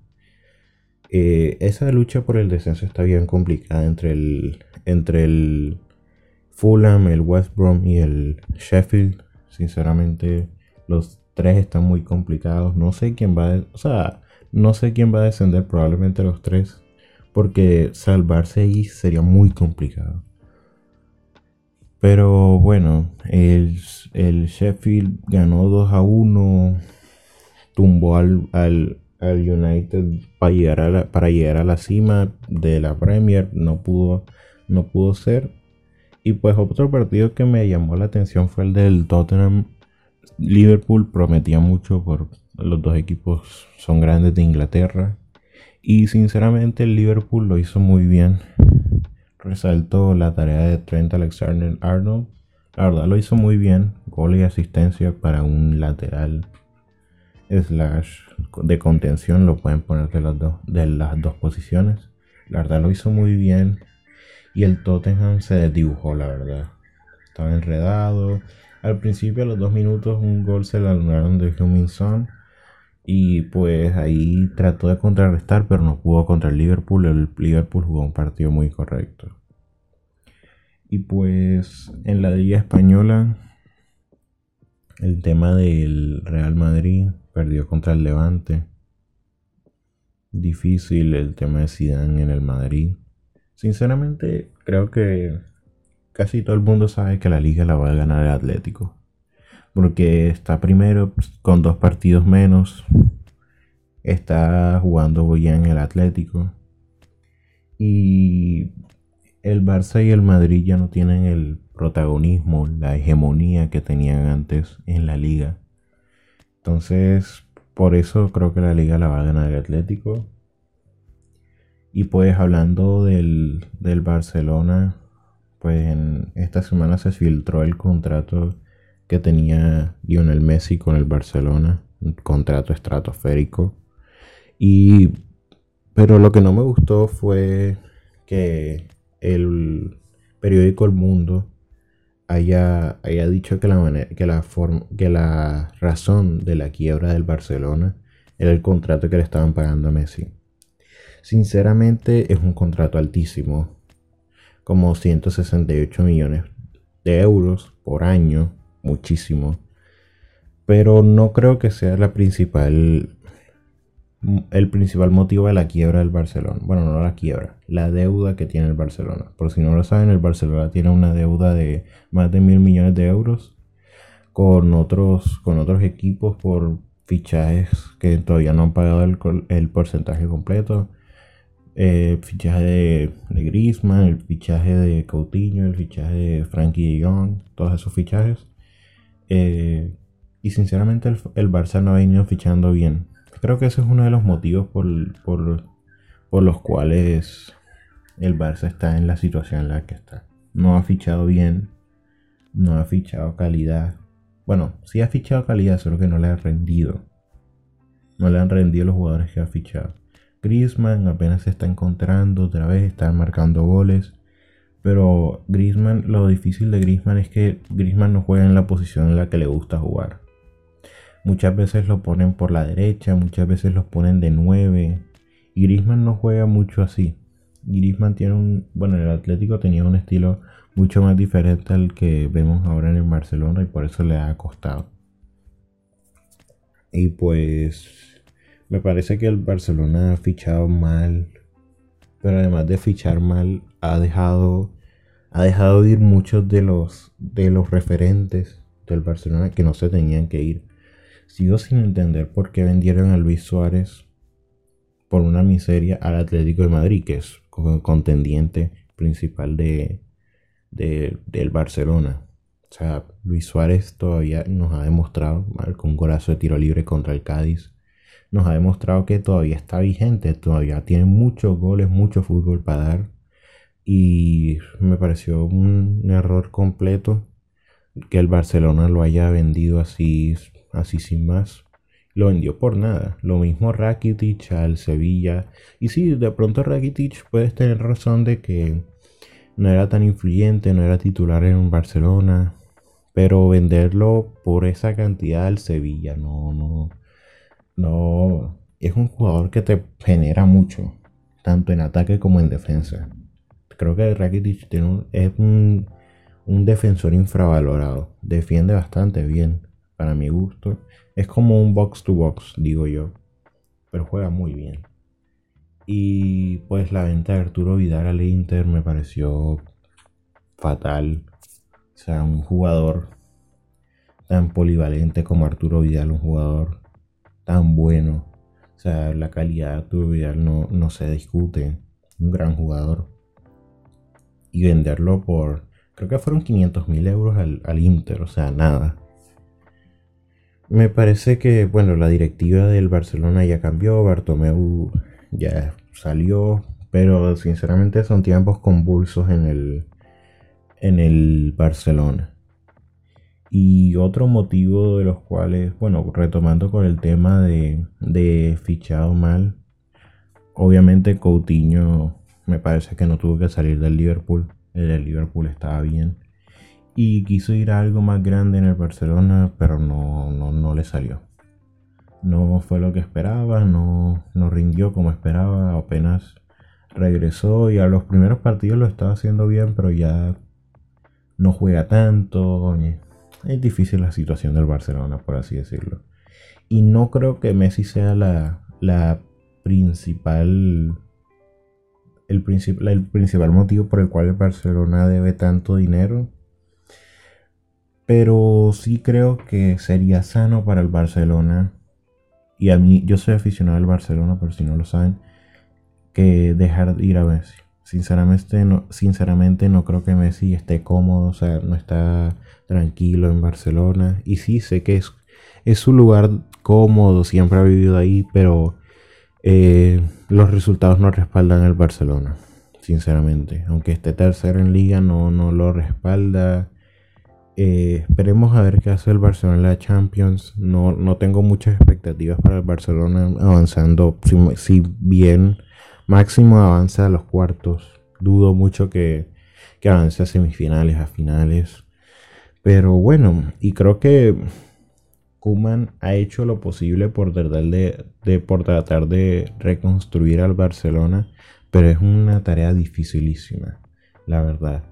Eh, 1.09 1.55
esa 1.61 1.89
lucha 1.93 2.25
por 2.25 2.35
el 2.35 2.49
descenso 2.49 2.85
está 2.85 3.03
bien 3.03 3.25
complicada 3.25 3.85
entre 3.85 4.11
el, 4.11 4.65
entre 4.83 5.23
el 5.23 5.77
Fulham, 6.51 7.07
el 7.07 7.21
West 7.21 7.55
Brom 7.55 7.85
y 7.85 7.99
el 7.99 8.41
Sheffield. 8.57 9.23
Sinceramente, 9.47 10.49
los 10.89 11.21
tres 11.37 11.57
están 11.57 11.83
muy 11.85 12.01
complicados. 12.03 12.75
No 12.75 12.91
sé 12.93 13.15
quién 13.15 13.37
va 13.37 13.53
a, 13.53 13.63
o 13.73 13.77
sea, 13.77 14.21
no 14.51 14.73
sé 14.73 14.93
quién 14.93 15.13
va 15.13 15.19
a 15.21 15.25
descender, 15.25 15.67
probablemente 15.67 16.23
los 16.23 16.41
tres. 16.41 16.81
Porque 17.33 17.91
salvarse 17.93 18.61
ahí 18.61 18.85
sería 18.85 19.21
muy 19.21 19.51
complicado. 19.51 20.23
Pero 21.99 22.59
bueno, 22.59 23.11
el, 23.25 23.79
el 24.13 24.47
Sheffield 24.47 25.19
ganó 25.27 25.63
2 25.69 25.93
a 25.93 26.01
1. 26.01 26.77
Tumbó 27.75 28.17
al, 28.17 28.49
al, 28.53 28.97
al 29.19 29.49
United 29.49 30.05
para 30.39 30.51
llegar, 30.51 30.79
a 30.81 30.89
la, 30.89 31.11
para 31.11 31.29
llegar 31.29 31.57
a 31.57 31.63
la 31.63 31.77
cima 31.77 32.31
de 32.47 32.79
la 32.79 32.97
Premier. 32.97 33.49
No 33.53 33.83
pudo, 33.83 34.25
no 34.67 34.87
pudo 34.87 35.13
ser. 35.13 35.51
Y 36.23 36.33
pues 36.33 36.57
otro 36.57 36.91
partido 36.91 37.33
que 37.33 37.45
me 37.45 37.67
llamó 37.69 37.95
la 37.95 38.05
atención 38.05 38.49
fue 38.49 38.65
el 38.65 38.73
del 38.73 39.07
Tottenham. 39.07 39.65
Liverpool 40.37 41.11
prometía 41.11 41.59
mucho 41.59 42.03
por 42.03 42.27
los 42.57 42.81
dos 42.81 42.95
equipos 42.95 43.67
son 43.77 44.01
grandes 44.01 44.33
de 44.33 44.41
Inglaterra. 44.41 45.17
Y 45.81 46.07
sinceramente 46.07 46.83
el 46.83 46.95
Liverpool 46.95 47.47
lo 47.47 47.57
hizo 47.57 47.79
muy 47.79 48.05
bien. 48.05 48.39
Resaltó 49.39 50.15
la 50.15 50.35
tarea 50.35 50.63
de 50.63 50.77
Trent 50.77 51.13
Alexander 51.13 51.77
Arnold. 51.81 52.27
La 52.75 52.89
verdad 52.89 53.07
lo 53.07 53.17
hizo 53.17 53.35
muy 53.35 53.57
bien. 53.57 53.93
Gol 54.07 54.35
y 54.35 54.43
asistencia 54.43 55.13
para 55.13 55.43
un 55.43 55.79
lateral 55.79 56.47
slash 57.49 58.19
de 58.63 58.77
contención 58.77 59.45
lo 59.45 59.57
pueden 59.57 59.81
poner 59.81 60.09
de 60.09 60.21
las 60.21 60.37
dos, 60.37 60.55
de 60.65 60.85
las 60.85 61.19
dos 61.21 61.35
posiciones. 61.35 62.09
La 62.49 62.59
verdad 62.59 62.81
lo 62.81 62.91
hizo 62.91 63.09
muy 63.09 63.35
bien. 63.35 63.79
Y 64.53 64.63
el 64.63 64.83
Tottenham 64.83 65.41
se 65.41 65.55
desdibujó, 65.55 66.15
la 66.15 66.27
verdad. 66.27 66.71
Estaba 67.27 67.53
enredado. 67.53 68.41
Al 68.87 68.99
principio, 68.99 69.43
a 69.43 69.45
los 69.45 69.59
dos 69.59 69.73
minutos, 69.73 70.17
un 70.23 70.45
gol 70.45 70.63
se 70.63 70.79
le 70.79 70.87
anularon 70.87 71.39
de 71.39 71.87
Son. 71.89 72.29
Y 73.03 73.41
pues 73.41 73.93
ahí 73.97 74.47
trató 74.55 74.87
de 74.87 74.97
contrarrestar, 74.97 75.67
pero 75.67 75.83
no 75.83 75.99
pudo 75.99 76.25
contra 76.25 76.51
el 76.51 76.57
Liverpool. 76.57 77.05
El 77.05 77.29
Liverpool 77.37 77.83
jugó 77.83 77.99
un 77.99 78.13
partido 78.13 78.49
muy 78.49 78.69
correcto. 78.69 79.35
Y 80.87 80.99
pues 80.99 81.91
en 82.05 82.21
la 82.21 82.31
Liga 82.31 82.59
Española, 82.59 83.35
el 84.99 85.21
tema 85.21 85.53
del 85.53 86.21
Real 86.23 86.55
Madrid 86.55 87.09
perdió 87.33 87.67
contra 87.67 87.91
el 87.91 88.05
Levante. 88.05 88.63
Difícil 90.31 91.13
el 91.13 91.35
tema 91.35 91.59
de 91.59 91.67
Zidane 91.67 92.21
en 92.21 92.29
el 92.29 92.39
Madrid. 92.39 92.95
Sinceramente, 93.53 94.49
creo 94.63 94.91
que 94.91 95.41
casi 96.17 96.41
todo 96.41 96.55
el 96.55 96.63
mundo 96.63 96.87
sabe 96.87 97.19
que 97.19 97.29
la 97.29 97.39
liga 97.39 97.63
la 97.63 97.75
va 97.75 97.91
a 97.91 97.93
ganar 97.93 98.25
el 98.25 98.31
Atlético. 98.31 98.95
Porque 99.73 100.29
está 100.29 100.59
primero 100.59 101.13
con 101.43 101.61
dos 101.61 101.77
partidos 101.77 102.25
menos. 102.25 102.83
Está 104.01 104.79
jugando 104.81 105.29
bien 105.29 105.67
el 105.67 105.77
Atlético. 105.77 106.51
Y 107.77 108.71
el 109.43 109.63
Barça 109.63 110.03
y 110.03 110.09
el 110.09 110.23
Madrid 110.23 110.65
ya 110.65 110.77
no 110.77 110.89
tienen 110.89 111.25
el 111.25 111.59
protagonismo, 111.75 112.65
la 112.65 112.95
hegemonía 112.95 113.69
que 113.69 113.81
tenían 113.81 114.25
antes 114.25 114.79
en 114.87 115.05
la 115.05 115.17
liga. 115.17 115.59
Entonces, 116.57 117.43
por 117.75 117.93
eso 117.93 118.31
creo 118.31 118.55
que 118.55 118.61
la 118.61 118.73
liga 118.73 118.97
la 118.97 119.07
va 119.07 119.21
a 119.21 119.25
ganar 119.25 119.51
el 119.51 119.59
Atlético. 119.59 120.25
Y 121.93 122.05
pues 122.05 122.35
hablando 122.39 123.05
del, 123.05 123.67
Barcelona, 124.01 124.95
pues 125.59 125.87
en 125.87 126.31
esta 126.35 126.61
semana 126.61 126.97
se 126.97 127.11
filtró 127.11 127.63
el 127.63 127.77
contrato 127.77 128.55
que 129.07 129.19
tenía 129.19 129.95
Lionel 130.03 130.41
Messi 130.41 130.77
con 130.77 130.95
el 130.95 131.05
Barcelona, 131.05 131.81
un 132.01 132.13
contrato 132.13 132.73
estratosférico. 132.73 133.75
Y 134.59 135.11
pero 135.97 136.19
lo 136.19 136.31
que 136.31 136.41
no 136.41 136.53
me 136.53 136.61
gustó 136.61 137.07
fue 137.07 137.77
que 138.27 138.87
el 139.19 139.97
periódico 140.39 140.85
El 140.85 140.91
Mundo 140.91 141.47
haya, 142.27 142.99
haya 143.01 143.27
dicho 143.27 143.59
que 143.59 143.67
la, 143.67 144.07
que, 144.15 144.27
la 144.27 144.43
que 144.95 145.09
la 145.09 145.73
razón 145.79 146.45
de 146.45 146.55
la 146.55 146.69
quiebra 146.69 147.13
del 147.13 147.23
Barcelona 147.23 147.95
era 148.37 148.51
el 148.51 148.61
contrato 148.61 149.09
que 149.09 149.17
le 149.17 149.23
estaban 149.23 149.53
pagando 149.53 149.89
a 149.89 149.91
Messi. 149.91 150.27
Sinceramente 151.23 152.31
es 152.31 152.39
un 152.39 152.53
contrato 152.53 152.99
altísimo, 152.99 153.76
como 154.67 154.95
168 154.95 156.03
millones 156.03 156.43
de 157.05 157.21
euros 157.21 157.73
por 157.85 158.03
año, 158.03 158.51
muchísimo. 158.83 159.59
Pero 160.65 161.03
no 161.03 161.31
creo 161.31 161.57
que 161.57 161.71
sea 161.71 161.95
la 161.95 162.11
principal 162.11 163.15
el 164.51 164.69
principal 164.69 165.09
motivo 165.09 165.47
de 165.47 165.53
la 165.53 165.69
quiebra 165.69 165.99
del 165.99 166.09
Barcelona. 166.09 166.59
Bueno, 166.61 166.83
no 166.83 167.01
la 167.01 167.15
quiebra, 167.15 167.55
la 167.69 167.89
deuda 167.91 168.35
que 168.35 168.45
tiene 168.45 168.67
el 168.67 168.73
Barcelona. 168.73 169.31
Por 169.37 169.53
si 169.53 169.61
no 169.61 169.73
lo 169.73 169.85
saben, 169.85 170.09
el 170.09 170.17
Barcelona 170.17 170.69
tiene 170.69 170.89
una 170.89 171.13
deuda 171.13 171.53
de 171.53 171.85
más 172.11 172.29
de 172.29 172.41
mil 172.41 172.59
millones 172.59 172.93
de 172.93 173.07
euros 173.07 173.55
con 174.33 174.73
otros, 174.73 175.39
con 175.45 175.59
otros 175.59 175.81
equipos 175.81 176.35
por 176.35 176.79
fichajes 177.05 177.69
que 177.99 178.17
todavía 178.17 178.51
no 178.51 178.63
han 178.63 178.73
pagado 178.73 179.01
el, 179.01 179.69
porcentaje 179.69 180.27
completo. 180.27 180.89
El 181.77 182.17
fichaje 182.23 182.63
de, 182.63 183.13
de 183.29 183.43
Griezmann, 183.43 184.03
el 184.03 184.19
fichaje 184.19 184.75
de 184.75 185.05
Coutinho, 185.05 185.65
el 185.65 185.75
fichaje 185.75 186.13
de 186.13 186.45
Frankie 186.45 186.97
de 186.97 187.05
Jong, 187.05 187.37
todos 187.55 187.73
esos 187.73 187.93
fichajes. 187.93 188.47
Eh, 189.29 189.93
y 190.41 190.49
sinceramente 190.51 191.07
el, 191.09 191.17
el 191.35 191.49
Barça 191.49 191.81
no 191.81 191.91
ha 191.91 191.97
venido 191.97 192.25
fichando 192.25 192.71
bien 192.71 193.07
Creo 193.41 193.59
que 193.59 193.67
ese 193.67 193.81
es 193.81 193.87
uno 193.87 194.03
de 194.03 194.09
los 194.09 194.23
motivos 194.23 194.67
por, 194.67 194.85
los 196.43 196.61
cuales 196.61 197.53
el 198.17 198.37
Barça 198.37 198.67
está 198.67 198.97
en 198.97 199.07
la 199.07 199.17
situación 199.17 199.61
en 199.61 199.69
la 199.69 199.85
que 199.85 199.95
está. 199.95 200.25
No 200.53 200.75
ha 200.75 200.83
fichado 200.83 201.25
bien, 201.25 201.69
no 202.53 202.77
ha 202.77 202.85
fichado 202.85 203.35
calidad. 203.35 203.95
Bueno, 204.45 204.73
sí 204.85 205.01
ha 205.01 205.07
fichado 205.07 205.45
calidad, 205.45 205.77
solo 205.77 205.99
que 205.99 206.07
no 206.07 206.17
le 206.17 206.27
ha 206.27 206.35
rendido. 206.35 207.05
No 208.17 208.29
le 208.29 208.39
han 208.39 208.49
rendido 208.49 208.85
los 208.85 208.95
jugadores 208.95 209.31
que 209.31 209.39
ha 209.39 209.47
fichado. 209.47 209.93
Griezmann 210.47 211.07
apenas 211.07 211.43
se 211.43 211.49
está 211.49 211.65
encontrando 211.65 212.45
otra 212.45 212.67
vez, 212.67 212.83
está 212.83 213.11
marcando 213.11 213.63
goles. 213.63 214.13
Pero 214.81 215.43
Griezmann, 215.47 216.05
lo 216.07 216.27
difícil 216.27 216.71
de 216.71 216.79
Griezmann 216.79 217.17
es 217.17 217.29
que 217.29 217.59
Griezmann 217.69 218.13
no 218.13 218.21
juega 218.21 218.45
en 218.45 218.55
la 218.55 218.67
posición 218.67 219.09
en 219.09 219.17
la 219.17 219.29
que 219.29 219.37
le 219.37 219.47
gusta 219.47 219.77
jugar. 219.77 220.21
Muchas 221.27 221.53
veces 221.57 221.89
lo 221.89 222.03
ponen 222.03 222.35
por 222.35 222.51
la 222.51 222.65
derecha, 222.65 223.13
muchas 223.13 223.45
veces 223.49 223.73
los 223.73 223.83
ponen 223.83 224.21
de 224.21 224.31
9. 224.31 224.99
Y 225.55 225.63
Grisman 225.63 226.05
no 226.05 226.15
juega 226.15 226.45
mucho 226.45 226.81
así. 226.81 227.17
Grisman 227.63 228.15
tiene 228.15 228.33
un. 228.33 228.67
Bueno, 228.73 228.95
el 228.95 229.09
Atlético 229.09 229.59
tenía 229.59 229.83
un 229.83 229.97
estilo 229.97 230.39
mucho 230.75 231.01
más 231.01 231.17
diferente 231.17 231.73
al 231.73 231.93
que 231.93 232.29
vemos 232.29 232.65
ahora 232.65 232.91
en 232.91 232.95
el 232.95 233.03
Barcelona 233.03 233.61
y 233.61 233.65
por 233.65 233.83
eso 233.83 234.03
le 234.03 234.17
ha 234.17 234.37
costado. 234.37 234.87
Y 236.93 237.09
pues. 237.09 238.16
Me 238.69 238.81
parece 238.81 239.17
que 239.17 239.27
el 239.27 239.37
Barcelona 239.37 240.11
ha 240.11 240.17
fichado 240.17 240.67
mal, 240.67 241.29
pero 242.21 242.39
además 242.39 242.67
de 242.67 242.77
fichar 242.77 243.21
mal, 243.21 243.61
ha 243.79 243.97
dejado, 243.97 244.73
ha 245.31 245.43
dejado 245.43 245.85
ir 245.85 245.99
muchos 245.99 246.49
de 246.49 246.61
los, 246.61 247.13
de 247.17 247.49
los 247.49 247.71
referentes 247.71 248.61
del 248.85 248.99
Barcelona 248.99 249.51
que 249.51 249.63
no 249.63 249.73
se 249.73 249.89
tenían 249.89 250.27
que 250.27 250.41
ir. 250.41 250.63
Sigo 251.27 251.57
sin 251.57 251.79
entender 251.79 252.29
por 252.29 252.51
qué 252.51 252.63
vendieron 252.63 253.11
a 253.11 253.17
Luis 253.17 253.43
Suárez 253.43 254.05
por 255.07 255.21
una 255.21 255.43
miseria 255.43 255.97
al 256.01 256.15
Atlético 256.15 256.63
de 256.63 256.69
Madrid, 256.69 257.03
que 257.05 257.15
es 257.15 257.41
contendiente 257.49 258.73
principal 258.97 259.55
de, 259.55 260.01
del 260.71 261.49
Barcelona. 261.51 262.25
O 262.69 262.73
sea, 262.73 263.05
Luis 263.23 263.45
Suárez 263.45 263.95
todavía 263.95 264.43
nos 264.47 264.73
ha 264.73 264.83
demostrado, 264.83 265.45
con 265.77 265.91
un 265.91 265.97
golazo 265.97 266.33
de 266.33 266.37
tiro 266.37 266.57
libre 266.57 266.83
contra 266.83 267.13
el 267.13 267.23
Cádiz, 267.23 267.71
nos 268.31 268.47
ha 268.47 268.53
demostrado 268.53 269.05
que 269.05 269.19
todavía 269.19 269.55
está 269.55 269.79
vigente, 269.79 270.33
todavía 270.33 270.85
tiene 270.85 271.05
muchos 271.05 271.57
goles, 271.57 271.89
mucho 271.89 272.23
fútbol 272.23 272.63
para 272.63 272.83
dar. 272.83 273.09
Y 273.85 274.59
me 274.79 274.97
pareció 274.97 275.45
un 275.45 276.09
error 276.11 276.51
completo 276.51 277.25
que 278.09 278.19
el 278.19 278.27
Barcelona 278.27 278.89
lo 278.89 279.01
haya 279.01 279.29
vendido 279.29 279.79
así, 279.79 280.35
así 280.73 280.99
sin 280.99 281.25
más. 281.25 281.65
Lo 282.13 282.27
vendió 282.27 282.57
por 282.59 282.77
nada. 282.77 283.17
Lo 283.21 283.37
mismo 283.37 283.71
Rakitic 283.71 284.51
al 284.51 284.77
Sevilla. 284.77 285.51
Y 285.79 285.89
sí, 285.89 286.15
de 286.15 286.31
pronto 286.31 286.63
Rakitic 286.63 287.29
puedes 287.29 287.53
tener 287.53 287.79
razón 287.79 288.23
de 288.23 288.41
que 288.41 288.81
no 289.55 289.69
era 289.69 289.89
tan 289.89 290.03
influyente, 290.03 290.73
no 290.73 290.83
era 290.83 290.97
titular 290.97 291.43
en 291.43 291.69
Barcelona. 291.69 292.55
Pero 293.13 293.47
venderlo 293.49 294.33
por 294.43 294.65
esa 294.65 294.95
cantidad 294.95 295.47
al 295.47 295.57
Sevilla, 295.59 296.15
no, 296.15 296.53
no, 296.53 296.89
no. 297.77 298.59
Es 298.79 298.95
un 298.95 299.07
jugador 299.07 299.49
que 299.49 299.61
te 299.61 299.83
genera 299.99 300.45
mucho, 300.45 300.93
tanto 301.43 301.71
en 301.71 301.79
ataque 301.79 302.19
como 302.19 302.39
en 302.39 302.49
defensa. 302.49 303.09
Creo 303.77 303.95
que 303.95 304.13
Rakitic 304.13 304.67
tiene 304.69 305.03
es 305.13 305.31
un, 305.37 305.87
un 306.45 306.65
defensor 306.65 307.13
infravalorado. 307.13 308.09
Defiende 308.21 308.73
bastante 308.73 309.25
bien, 309.25 309.67
para 309.95 310.13
mi 310.15 310.29
gusto. 310.29 310.79
Es 311.15 311.27
como 311.27 311.61
un 311.61 311.73
box 311.73 312.03
to 312.03 312.13
box, 312.13 312.53
digo 312.57 312.87
yo. 312.87 313.13
Pero 313.91 314.05
juega 314.05 314.29
muy 314.29 314.53
bien. 314.53 314.81
Y 315.85 316.57
pues 316.67 316.91
la 316.91 317.03
venta 317.03 317.33
de 317.33 317.39
Arturo 317.39 317.77
Vidal 317.77 318.07
al 318.07 318.21
Inter 318.21 318.65
me 318.65 318.81
pareció 318.81 319.61
fatal. 320.57 321.23
O 321.95 321.97
sea, 321.97 322.23
un 322.23 322.41
jugador 322.41 323.09
tan 324.27 324.49
polivalente 324.49 325.23
como 325.23 325.45
Arturo 325.45 325.81
Vidal, 325.81 326.11
un 326.11 326.19
jugador 326.19 326.81
tan 327.47 327.77
bueno. 327.77 328.25
O 328.75 328.79
sea, 328.79 329.13
la 329.13 329.31
calidad 329.31 329.85
de 329.85 330.35
no, 330.35 330.67
no 330.69 330.89
se 330.89 331.09
discute. 331.09 331.79
Un 332.19 332.31
gran 332.31 332.55
jugador. 332.55 333.09
Y 334.51 334.65
venderlo 334.65 335.21
por, 335.21 335.67
creo 335.95 336.09
que 336.09 336.19
fueron 336.19 336.41
500 336.41 336.89
mil 336.89 337.07
euros 337.07 337.37
al, 337.37 337.61
al 337.63 337.79
Inter, 337.79 338.21
o 338.21 338.27
sea, 338.27 338.51
nada. 338.51 338.97
Me 340.67 340.89
parece 340.89 341.39
que, 341.39 341.65
bueno, 341.65 341.95
la 341.95 342.09
directiva 342.09 342.67
del 342.67 342.89
Barcelona 342.89 343.45
ya 343.45 343.61
cambió, 343.61 344.03
Bartomeu 344.03 344.91
ya 345.31 345.73
salió, 345.93 346.65
pero 346.91 347.37
sinceramente 347.37 348.03
son 348.03 348.23
tiempos 348.23 348.59
convulsos 348.59 349.29
en 349.29 349.45
el, 349.45 349.87
en 350.81 350.99
el 350.99 351.53
Barcelona. 351.55 352.36
Y 353.49 353.95
otro 353.95 354.27
motivo 354.27 354.97
de 354.97 355.05
los 355.05 355.19
cuales, 355.19 355.73
bueno, 355.79 356.11
retomando 356.13 356.69
con 356.69 356.85
el 356.85 356.99
tema 356.99 357.41
de, 357.41 358.57
fichado 358.63 359.13
mal, 359.13 359.55
obviamente 360.53 361.19
Coutinho 361.19 362.17
me 362.45 362.59
parece 362.59 362.95
que 362.95 363.05
no 363.05 363.17
tuvo 363.17 363.37
que 363.37 363.49
salir 363.49 363.79
del 363.79 363.97
Liverpool, 363.97 364.47
el 364.73 365.05
Liverpool 365.05 365.47
estaba 365.47 365.81
bien. 365.81 366.17
Y 366.95 367.23
quiso 367.25 367.53
ir 367.53 367.71
a 367.71 367.79
algo 367.79 368.01
más 368.01 368.23
grande 368.23 368.57
en 368.57 368.65
el 368.65 368.75
Barcelona, 368.75 369.53
pero 369.57 369.79
no, 369.79 370.31
no, 370.31 370.51
no 370.51 370.73
le 370.75 370.83
salió 370.83 371.21
no 372.21 372.59
fue 372.59 372.79
lo 372.79 372.93
que 372.93 372.99
esperaba, 372.99 373.61
no, 373.61 374.23
no 374.33 374.49
rindió 374.49 374.93
como 374.93 375.11
esperaba, 375.11 375.77
apenas 375.77 376.35
regresó 376.93 377.69
y 377.71 377.77
a 377.77 377.87
los 377.87 378.03
primeros 378.03 378.39
partidos 378.39 378.77
lo 378.77 378.85
estaba 378.85 379.11
haciendo 379.11 379.47
bien, 379.47 379.73
pero 379.75 379.91
ya 379.91 380.35
no 381.37 381.53
juega 381.53 381.87
tanto. 381.87 382.77
Es 383.45 383.61
difícil 383.61 384.01
la 384.01 384.11
situación 384.11 384.53
del 384.53 384.65
Barcelona, 384.65 385.19
por 385.19 385.35
así 385.35 385.55
decirlo. 385.55 386.01
Y 386.69 386.81
no 386.81 387.11
creo 387.11 387.39
que 387.39 387.53
Messi 387.53 387.83
sea 387.83 388.15
la, 388.15 388.61
la 388.81 389.21
principal. 389.63 390.97
El, 392.27 392.43
el 392.43 393.03
principal 393.05 393.51
motivo 393.51 393.85
por 393.87 394.01
el 394.01 394.09
cual 394.09 394.27
el 394.27 394.33
Barcelona 394.33 395.07
debe 395.07 395.33
tanto 395.33 395.75
dinero. 395.75 396.27
Pero 398.05 398.71
sí 398.73 398.99
creo 398.99 399.37
que 399.37 399.77
sería 399.79 400.23
sano 400.23 400.63
para 400.65 400.81
el 400.81 400.87
Barcelona 400.87 401.73
y 402.59 402.69
a 402.71 402.79
mí, 402.79 403.03
yo 403.05 403.17
soy 403.17 403.35
aficionado 403.35 403.77
al 403.77 403.85
Barcelona, 403.85 404.39
por 404.39 404.53
si 404.53 404.63
no 404.63 404.75
lo 404.75 404.85
saben, 404.85 405.19
que 406.13 406.53
dejar 406.53 406.95
de 406.95 407.05
ir 407.05 407.17
a 407.17 407.25
Messi. 407.25 407.55
Sinceramente 407.83 408.65
no, 408.65 408.85
sinceramente 408.89 409.69
no 409.69 409.85
creo 409.85 410.03
que 410.03 410.15
Messi 410.15 410.53
esté 410.53 410.83
cómodo, 410.83 411.27
o 411.27 411.33
sea, 411.33 411.59
no 411.59 411.75
está 411.75 412.35
tranquilo 412.67 413.29
en 413.31 413.41
Barcelona. 413.41 414.21
Y 414.25 414.37
sí, 414.37 414.59
sé 414.59 414.83
que 414.83 414.97
es, 414.97 415.13
es 415.65 415.79
su 415.79 415.93
lugar 415.93 416.29
cómodo, 416.61 417.23
siempre 417.23 417.57
ha 417.57 417.63
vivido 417.63 417.97
ahí, 417.97 418.25
pero 418.33 418.75
eh, 419.41 420.01
los 420.29 420.51
resultados 420.51 420.99
no 420.99 421.09
respaldan 421.09 421.63
el 421.63 421.73
Barcelona, 421.73 422.35
sinceramente. 422.81 423.63
Aunque 423.69 423.93
esté 423.93 424.13
tercero 424.13 424.59
en 424.59 424.73
liga, 424.73 425.01
no, 425.01 425.31
no 425.31 425.51
lo 425.51 425.71
respalda. 425.71 426.69
Eh, 427.55 428.05
esperemos 428.07 428.55
a 428.55 428.61
ver 428.61 428.81
qué 428.81 428.91
hace 428.91 429.09
el 429.09 429.17
Barcelona 429.17 429.57
en 429.57 429.63
la 429.63 429.79
Champions. 429.79 430.53
No, 430.57 430.91
no 430.91 431.17
tengo 431.17 431.41
muchas 431.41 431.75
expectativas 431.75 432.39
para 432.41 432.57
el 432.57 432.63
Barcelona 432.63 433.33
avanzando. 433.39 434.19
Si, 434.57 434.83
bien 434.99 435.57
máximo 436.05 436.59
avanza 436.59 437.05
a 437.05 437.09
los 437.09 437.23
cuartos, 437.23 437.99
dudo 438.19 438.53
mucho 438.53 438.89
que, 438.89 439.31
que 439.79 439.89
avance 439.89 440.21
a 440.21 440.25
semifinales, 440.25 440.97
a 440.97 441.07
finales. 441.07 441.86
Pero 442.67 442.91
bueno, 442.95 443.53
y 443.61 443.71
creo 443.71 443.97
que 443.97 444.35
Kuman 445.39 445.91
ha 446.01 446.15
hecho 446.15 446.43
lo 446.43 446.59
posible 446.59 447.07
por 447.07 447.31
tratar 447.31 447.63
de, 447.63 448.05
de, 448.25 448.39
tratar 448.39 449.07
de 449.07 449.53
reconstruir 449.57 450.41
al 450.41 450.53
Barcelona, 450.53 451.29
pero 451.71 451.87
es 451.87 452.01
una 452.01 452.43
tarea 452.43 452.73
dificilísima, 452.73 453.79
la 454.25 454.41
verdad. 454.41 454.83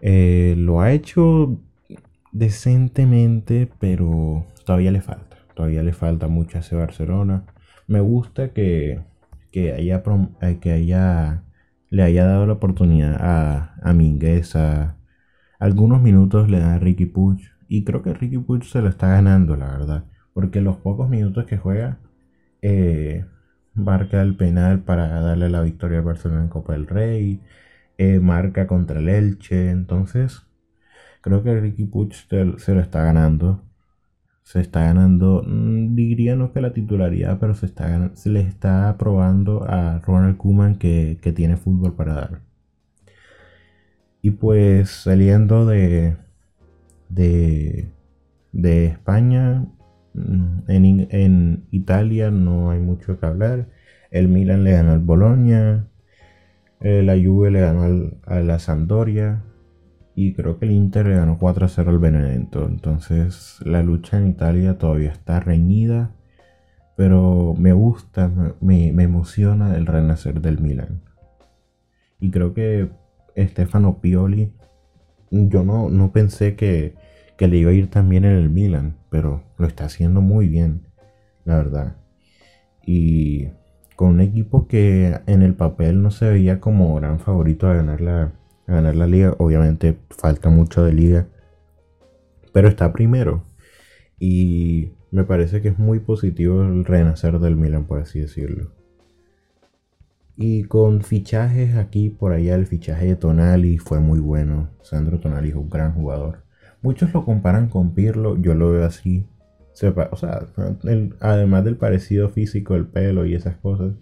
Eh, 0.00 0.54
lo 0.56 0.80
ha 0.80 0.92
hecho 0.92 1.60
decentemente, 2.32 3.68
pero 3.78 4.46
todavía 4.64 4.90
le 4.90 5.02
falta. 5.02 5.36
Todavía 5.54 5.82
le 5.82 5.92
falta 5.92 6.28
mucho 6.28 6.56
a 6.56 6.60
ese 6.62 6.76
Barcelona. 6.76 7.44
Me 7.88 8.00
gusta 8.00 8.54
que, 8.54 9.02
que 9.50 9.74
haya, 9.74 10.02
eh, 10.40 10.58
que 10.62 10.72
haya 10.72 11.44
le 11.90 12.04
haya 12.04 12.24
dado 12.24 12.46
la 12.46 12.54
oportunidad 12.54 13.18
a, 13.20 13.74
a 13.82 13.92
Mingueza. 13.92 14.96
Algunos 15.62 16.02
minutos 16.02 16.50
le 16.50 16.60
da 16.60 16.74
a 16.74 16.78
Ricky 16.78 17.06
Puig. 17.06 17.40
Y 17.68 17.84
creo 17.84 18.02
que 18.02 18.14
Ricky 18.14 18.38
Puig 18.38 18.64
se 18.64 18.82
lo 18.82 18.88
está 18.88 19.08
ganando, 19.08 19.56
la 19.56 19.66
verdad. 19.70 20.04
Porque 20.34 20.60
los 20.60 20.76
pocos 20.78 21.08
minutos 21.08 21.46
que 21.46 21.58
juega, 21.58 21.98
eh, 22.62 23.26
marca 23.74 24.22
el 24.22 24.36
penal 24.36 24.80
para 24.84 25.08
darle 25.20 25.50
la 25.50 25.62
victoria 25.62 25.98
al 25.98 26.04
Barcelona 26.04 26.42
en 26.42 26.48
Copa 26.48 26.72
del 26.74 26.86
Rey. 26.86 27.40
Eh, 27.98 28.20
marca 28.20 28.66
contra 28.66 29.00
el 29.00 29.08
Elche. 29.08 29.70
Entonces, 29.70 30.42
Creo 31.22 31.42
que 31.44 31.60
Ricky 31.60 31.84
Puch 31.84 32.14
se 32.58 32.74
lo 32.74 32.80
está 32.80 33.04
ganando. 33.04 33.62
Se 34.42 34.60
está 34.60 34.82
ganando, 34.84 35.44
mm, 35.46 35.94
diría 35.94 36.36
no 36.36 36.52
que 36.52 36.60
la 36.60 36.72
titularidad, 36.74 37.38
pero 37.40 37.54
se, 37.54 37.66
está, 37.66 38.14
se 38.16 38.30
le 38.30 38.40
está 38.40 38.96
probando 38.98 39.64
a 39.64 40.00
Ronald 40.00 40.36
Kuman 40.36 40.76
que, 40.76 41.18
tiene 41.36 41.56
fútbol 41.56 41.94
para 41.94 42.14
dar. 42.14 42.40
Y 44.22 44.30
pues 44.32 44.90
saliendo 44.90 45.66
de, 45.66 46.16
de, 47.08 47.86
España, 48.86 49.66
mm, 50.14 50.58
en, 50.68 51.08
en, 51.10 51.64
Italia 51.70 52.30
no 52.30 52.70
hay 52.70 52.80
mucho 52.80 53.18
que 53.20 53.26
hablar. 53.26 53.68
El 54.10 54.28
Milan 54.28 54.64
le 54.64 54.72
ganó 54.72 54.92
al 54.92 55.00
Bologna, 55.00 55.88
eh, 56.80 57.02
la 57.02 57.14
Juve 57.14 57.50
le 57.50 57.60
ganó 57.60 57.82
al, 57.82 58.18
a 58.26 58.40
la 58.40 58.58
Sampdoria, 58.58 59.42
y 60.14 60.34
creo 60.34 60.58
que 60.58 60.66
el 60.66 60.72
Inter 60.72 61.06
le 61.06 61.16
ganó 61.16 61.38
4 61.38 61.66
a 61.66 61.68
0 61.68 61.90
al 61.90 61.98
Benevento. 61.98 62.66
Entonces 62.66 63.58
la 63.64 63.82
lucha 63.82 64.18
en 64.18 64.28
Italia 64.28 64.78
todavía 64.78 65.10
está 65.10 65.40
reñida. 65.40 66.12
Pero 66.96 67.54
me 67.58 67.72
gusta, 67.72 68.30
me, 68.60 68.88
emociona 68.88 69.76
el 69.76 69.86
renacer 69.86 70.40
del 70.40 70.60
Milan. 70.60 71.00
Y 72.20 72.30
creo 72.30 72.54
que 72.54 72.90
Stefano 73.36 74.00
Pioli, 74.00 74.52
yo 75.30 75.64
no, 75.64 75.88
no 75.90 76.12
pensé 76.12 76.56
que, 76.56 76.94
que 77.38 77.48
le 77.48 77.58
iba 77.58 77.70
a 77.70 77.74
ir 77.74 77.88
tan 77.90 78.08
bien 78.08 78.24
en 78.24 78.32
el 78.32 78.50
Milan, 78.50 78.96
pero 79.10 79.42
lo 79.58 79.66
está 79.66 79.84
haciendo 79.86 80.20
muy 80.20 80.48
bien, 80.48 80.82
la 81.44 81.56
verdad. 81.56 81.96
y 82.84 83.48
con 83.96 84.08
un 84.10 84.20
equipo 84.20 84.66
que 84.66 85.20
en 85.26 85.42
el 85.42 85.54
papel 85.54 86.02
no 86.02 86.10
se 86.10 86.28
veía 86.28 86.60
como 86.60 86.94
gran 86.96 87.20
favorito 87.20 87.68
a 87.68 87.74
ganar 87.74 88.00
la, 88.00 88.32
a 88.66 88.72
ganar 88.72 88.96
la 88.96 89.06
liga. 89.06 89.34
Obviamente 89.38 89.96
falta 90.10 90.48
mucho 90.50 90.82
de 90.84 90.92
liga, 90.92 91.28
pero 92.52 92.68
está 92.68 92.92
primero. 92.92 93.44
Y 94.18 94.92
me 95.10 95.24
parece 95.24 95.60
que 95.62 95.68
es 95.68 95.78
muy 95.78 96.00
positivo 96.00 96.62
el 96.62 96.84
renacer 96.84 97.38
del 97.38 97.56
Milan, 97.56 97.84
por 97.86 98.00
así 98.00 98.20
decirlo. 98.20 98.72
Y 100.44 100.64
con 100.64 101.02
fichajes 101.02 101.76
aquí 101.76 102.10
por 102.10 102.32
allá, 102.32 102.56
el 102.56 102.66
fichaje 102.66 103.06
de 103.06 103.14
Tonali 103.14 103.78
fue 103.78 104.00
muy 104.00 104.18
bueno. 104.18 104.70
Sandro 104.82 105.20
Tonali 105.20 105.50
es 105.50 105.54
un 105.54 105.70
gran 105.70 105.94
jugador. 105.94 106.42
Muchos 106.80 107.14
lo 107.14 107.24
comparan 107.24 107.68
con 107.68 107.94
Pirlo, 107.94 108.36
yo 108.36 108.52
lo 108.54 108.72
veo 108.72 108.84
así. 108.84 109.24
O 110.10 110.16
sea, 110.16 110.48
además 111.20 111.64
del 111.64 111.76
parecido 111.76 112.28
físico, 112.28 112.74
el 112.74 112.88
pelo 112.88 113.24
y 113.24 113.36
esas 113.36 113.54
cosas, 113.58 113.94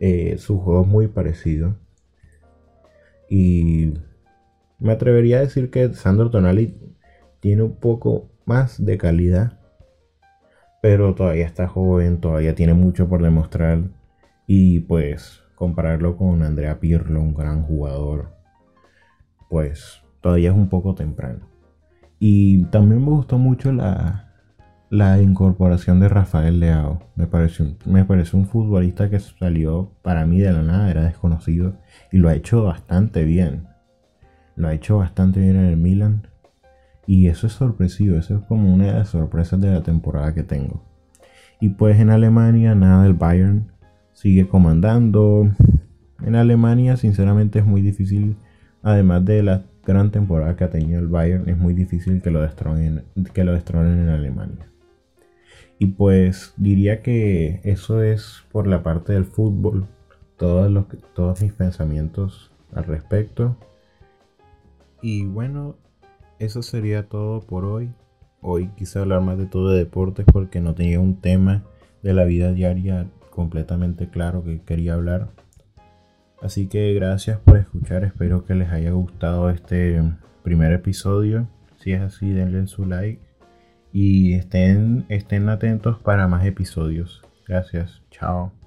eh, 0.00 0.36
su 0.36 0.60
juego 0.60 0.82
es 0.82 0.86
muy 0.86 1.08
parecido. 1.08 1.76
Y 3.30 3.94
me 4.78 4.92
atrevería 4.92 5.38
a 5.38 5.40
decir 5.40 5.70
que 5.70 5.94
Sandro 5.94 6.30
Tonali 6.30 6.76
tiene 7.40 7.62
un 7.62 7.76
poco 7.76 8.28
más 8.44 8.84
de 8.84 8.98
calidad, 8.98 9.58
pero 10.82 11.14
todavía 11.14 11.46
está 11.46 11.68
joven, 11.68 12.20
todavía 12.20 12.54
tiene 12.54 12.74
mucho 12.74 13.08
por 13.08 13.22
demostrar. 13.22 13.84
Y 14.46 14.80
pues 14.80 15.40
compararlo 15.54 16.16
con 16.16 16.42
Andrea 16.42 16.80
Pirlo, 16.80 17.20
un 17.20 17.34
gran 17.34 17.62
jugador, 17.62 18.32
pues 19.48 20.02
todavía 20.20 20.50
es 20.50 20.56
un 20.56 20.68
poco 20.68 20.94
temprano. 20.94 21.48
Y 22.18 22.64
también 22.66 23.04
me 23.04 23.10
gustó 23.10 23.38
mucho 23.38 23.72
la, 23.72 24.32
la 24.90 25.20
incorporación 25.20 26.00
de 26.00 26.08
Rafael 26.08 26.60
Leao. 26.60 27.00
Me 27.16 27.26
pareció, 27.26 27.66
me 27.84 28.04
pareció 28.04 28.38
un 28.38 28.46
futbolista 28.46 29.10
que 29.10 29.18
salió 29.18 29.92
para 30.02 30.24
mí 30.26 30.40
de 30.40 30.52
la 30.52 30.62
nada, 30.62 30.90
era 30.90 31.04
desconocido 31.04 31.76
y 32.12 32.18
lo 32.18 32.28
ha 32.28 32.34
hecho 32.34 32.64
bastante 32.64 33.24
bien. 33.24 33.66
Lo 34.56 34.68
ha 34.68 34.74
hecho 34.74 34.98
bastante 34.98 35.40
bien 35.40 35.56
en 35.56 35.66
el 35.66 35.76
Milan. 35.76 36.28
Y 37.06 37.26
eso 37.26 37.46
es 37.46 37.52
sorpresivo, 37.52 38.16
eso 38.16 38.36
es 38.36 38.44
como 38.46 38.72
una 38.72 38.86
de 38.86 38.92
las 38.94 39.08
sorpresas 39.08 39.60
de 39.60 39.70
la 39.70 39.82
temporada 39.82 40.32
que 40.32 40.42
tengo. 40.42 40.82
Y 41.60 41.70
pues 41.70 41.98
en 41.98 42.10
Alemania 42.10 42.74
nada 42.74 43.02
del 43.02 43.14
Bayern 43.14 43.72
sigue 44.14 44.48
comandando. 44.48 45.50
En 46.24 46.36
Alemania, 46.36 46.96
sinceramente, 46.96 47.58
es 47.58 47.66
muy 47.66 47.82
difícil, 47.82 48.36
además 48.82 49.24
de 49.24 49.42
la 49.42 49.64
gran 49.86 50.10
temporada 50.10 50.56
que 50.56 50.64
ha 50.64 50.70
tenido 50.70 50.98
el 50.98 51.08
Bayern, 51.08 51.48
es 51.48 51.58
muy 51.58 51.74
difícil 51.74 52.22
que 52.22 52.30
lo 52.30 52.40
destronen, 52.40 53.04
que 53.34 53.44
lo 53.44 53.52
destronen 53.52 54.00
en 54.00 54.08
Alemania. 54.08 54.70
Y 55.78 55.86
pues 55.86 56.54
diría 56.56 57.02
que 57.02 57.60
eso 57.64 58.02
es 58.02 58.44
por 58.50 58.66
la 58.66 58.82
parte 58.82 59.12
del 59.12 59.24
fútbol, 59.24 59.86
todos, 60.38 60.70
los, 60.70 60.86
todos 61.14 61.42
mis 61.42 61.52
pensamientos 61.52 62.50
al 62.72 62.84
respecto. 62.84 63.56
Y 65.02 65.26
bueno, 65.26 65.76
eso 66.38 66.62
sería 66.62 67.08
todo 67.08 67.40
por 67.40 67.64
hoy. 67.64 67.90
Hoy 68.40 68.68
quise 68.76 68.98
hablar 68.98 69.20
más 69.20 69.36
de 69.36 69.46
todo 69.46 69.70
de 69.70 69.78
deportes 69.78 70.24
porque 70.32 70.60
no 70.60 70.74
tenía 70.74 71.00
un 71.00 71.20
tema 71.20 71.64
de 72.02 72.14
la 72.14 72.24
vida 72.24 72.52
diaria 72.52 73.06
completamente 73.34 74.08
claro 74.08 74.44
que 74.44 74.62
quería 74.62 74.94
hablar. 74.94 75.28
Así 76.42 76.68
que 76.68 76.92
gracias 76.94 77.38
por 77.38 77.58
escuchar, 77.58 78.04
espero 78.04 78.44
que 78.44 78.54
les 78.54 78.70
haya 78.70 78.90
gustado 78.90 79.50
este 79.50 80.02
primer 80.42 80.72
episodio. 80.72 81.48
Si 81.78 81.92
es 81.92 82.00
así, 82.00 82.30
denle 82.30 82.66
su 82.66 82.84
like 82.86 83.20
y 83.92 84.34
estén, 84.34 85.06
estén 85.08 85.48
atentos 85.48 85.98
para 85.98 86.28
más 86.28 86.44
episodios. 86.44 87.22
Gracias, 87.46 88.02
chao. 88.10 88.63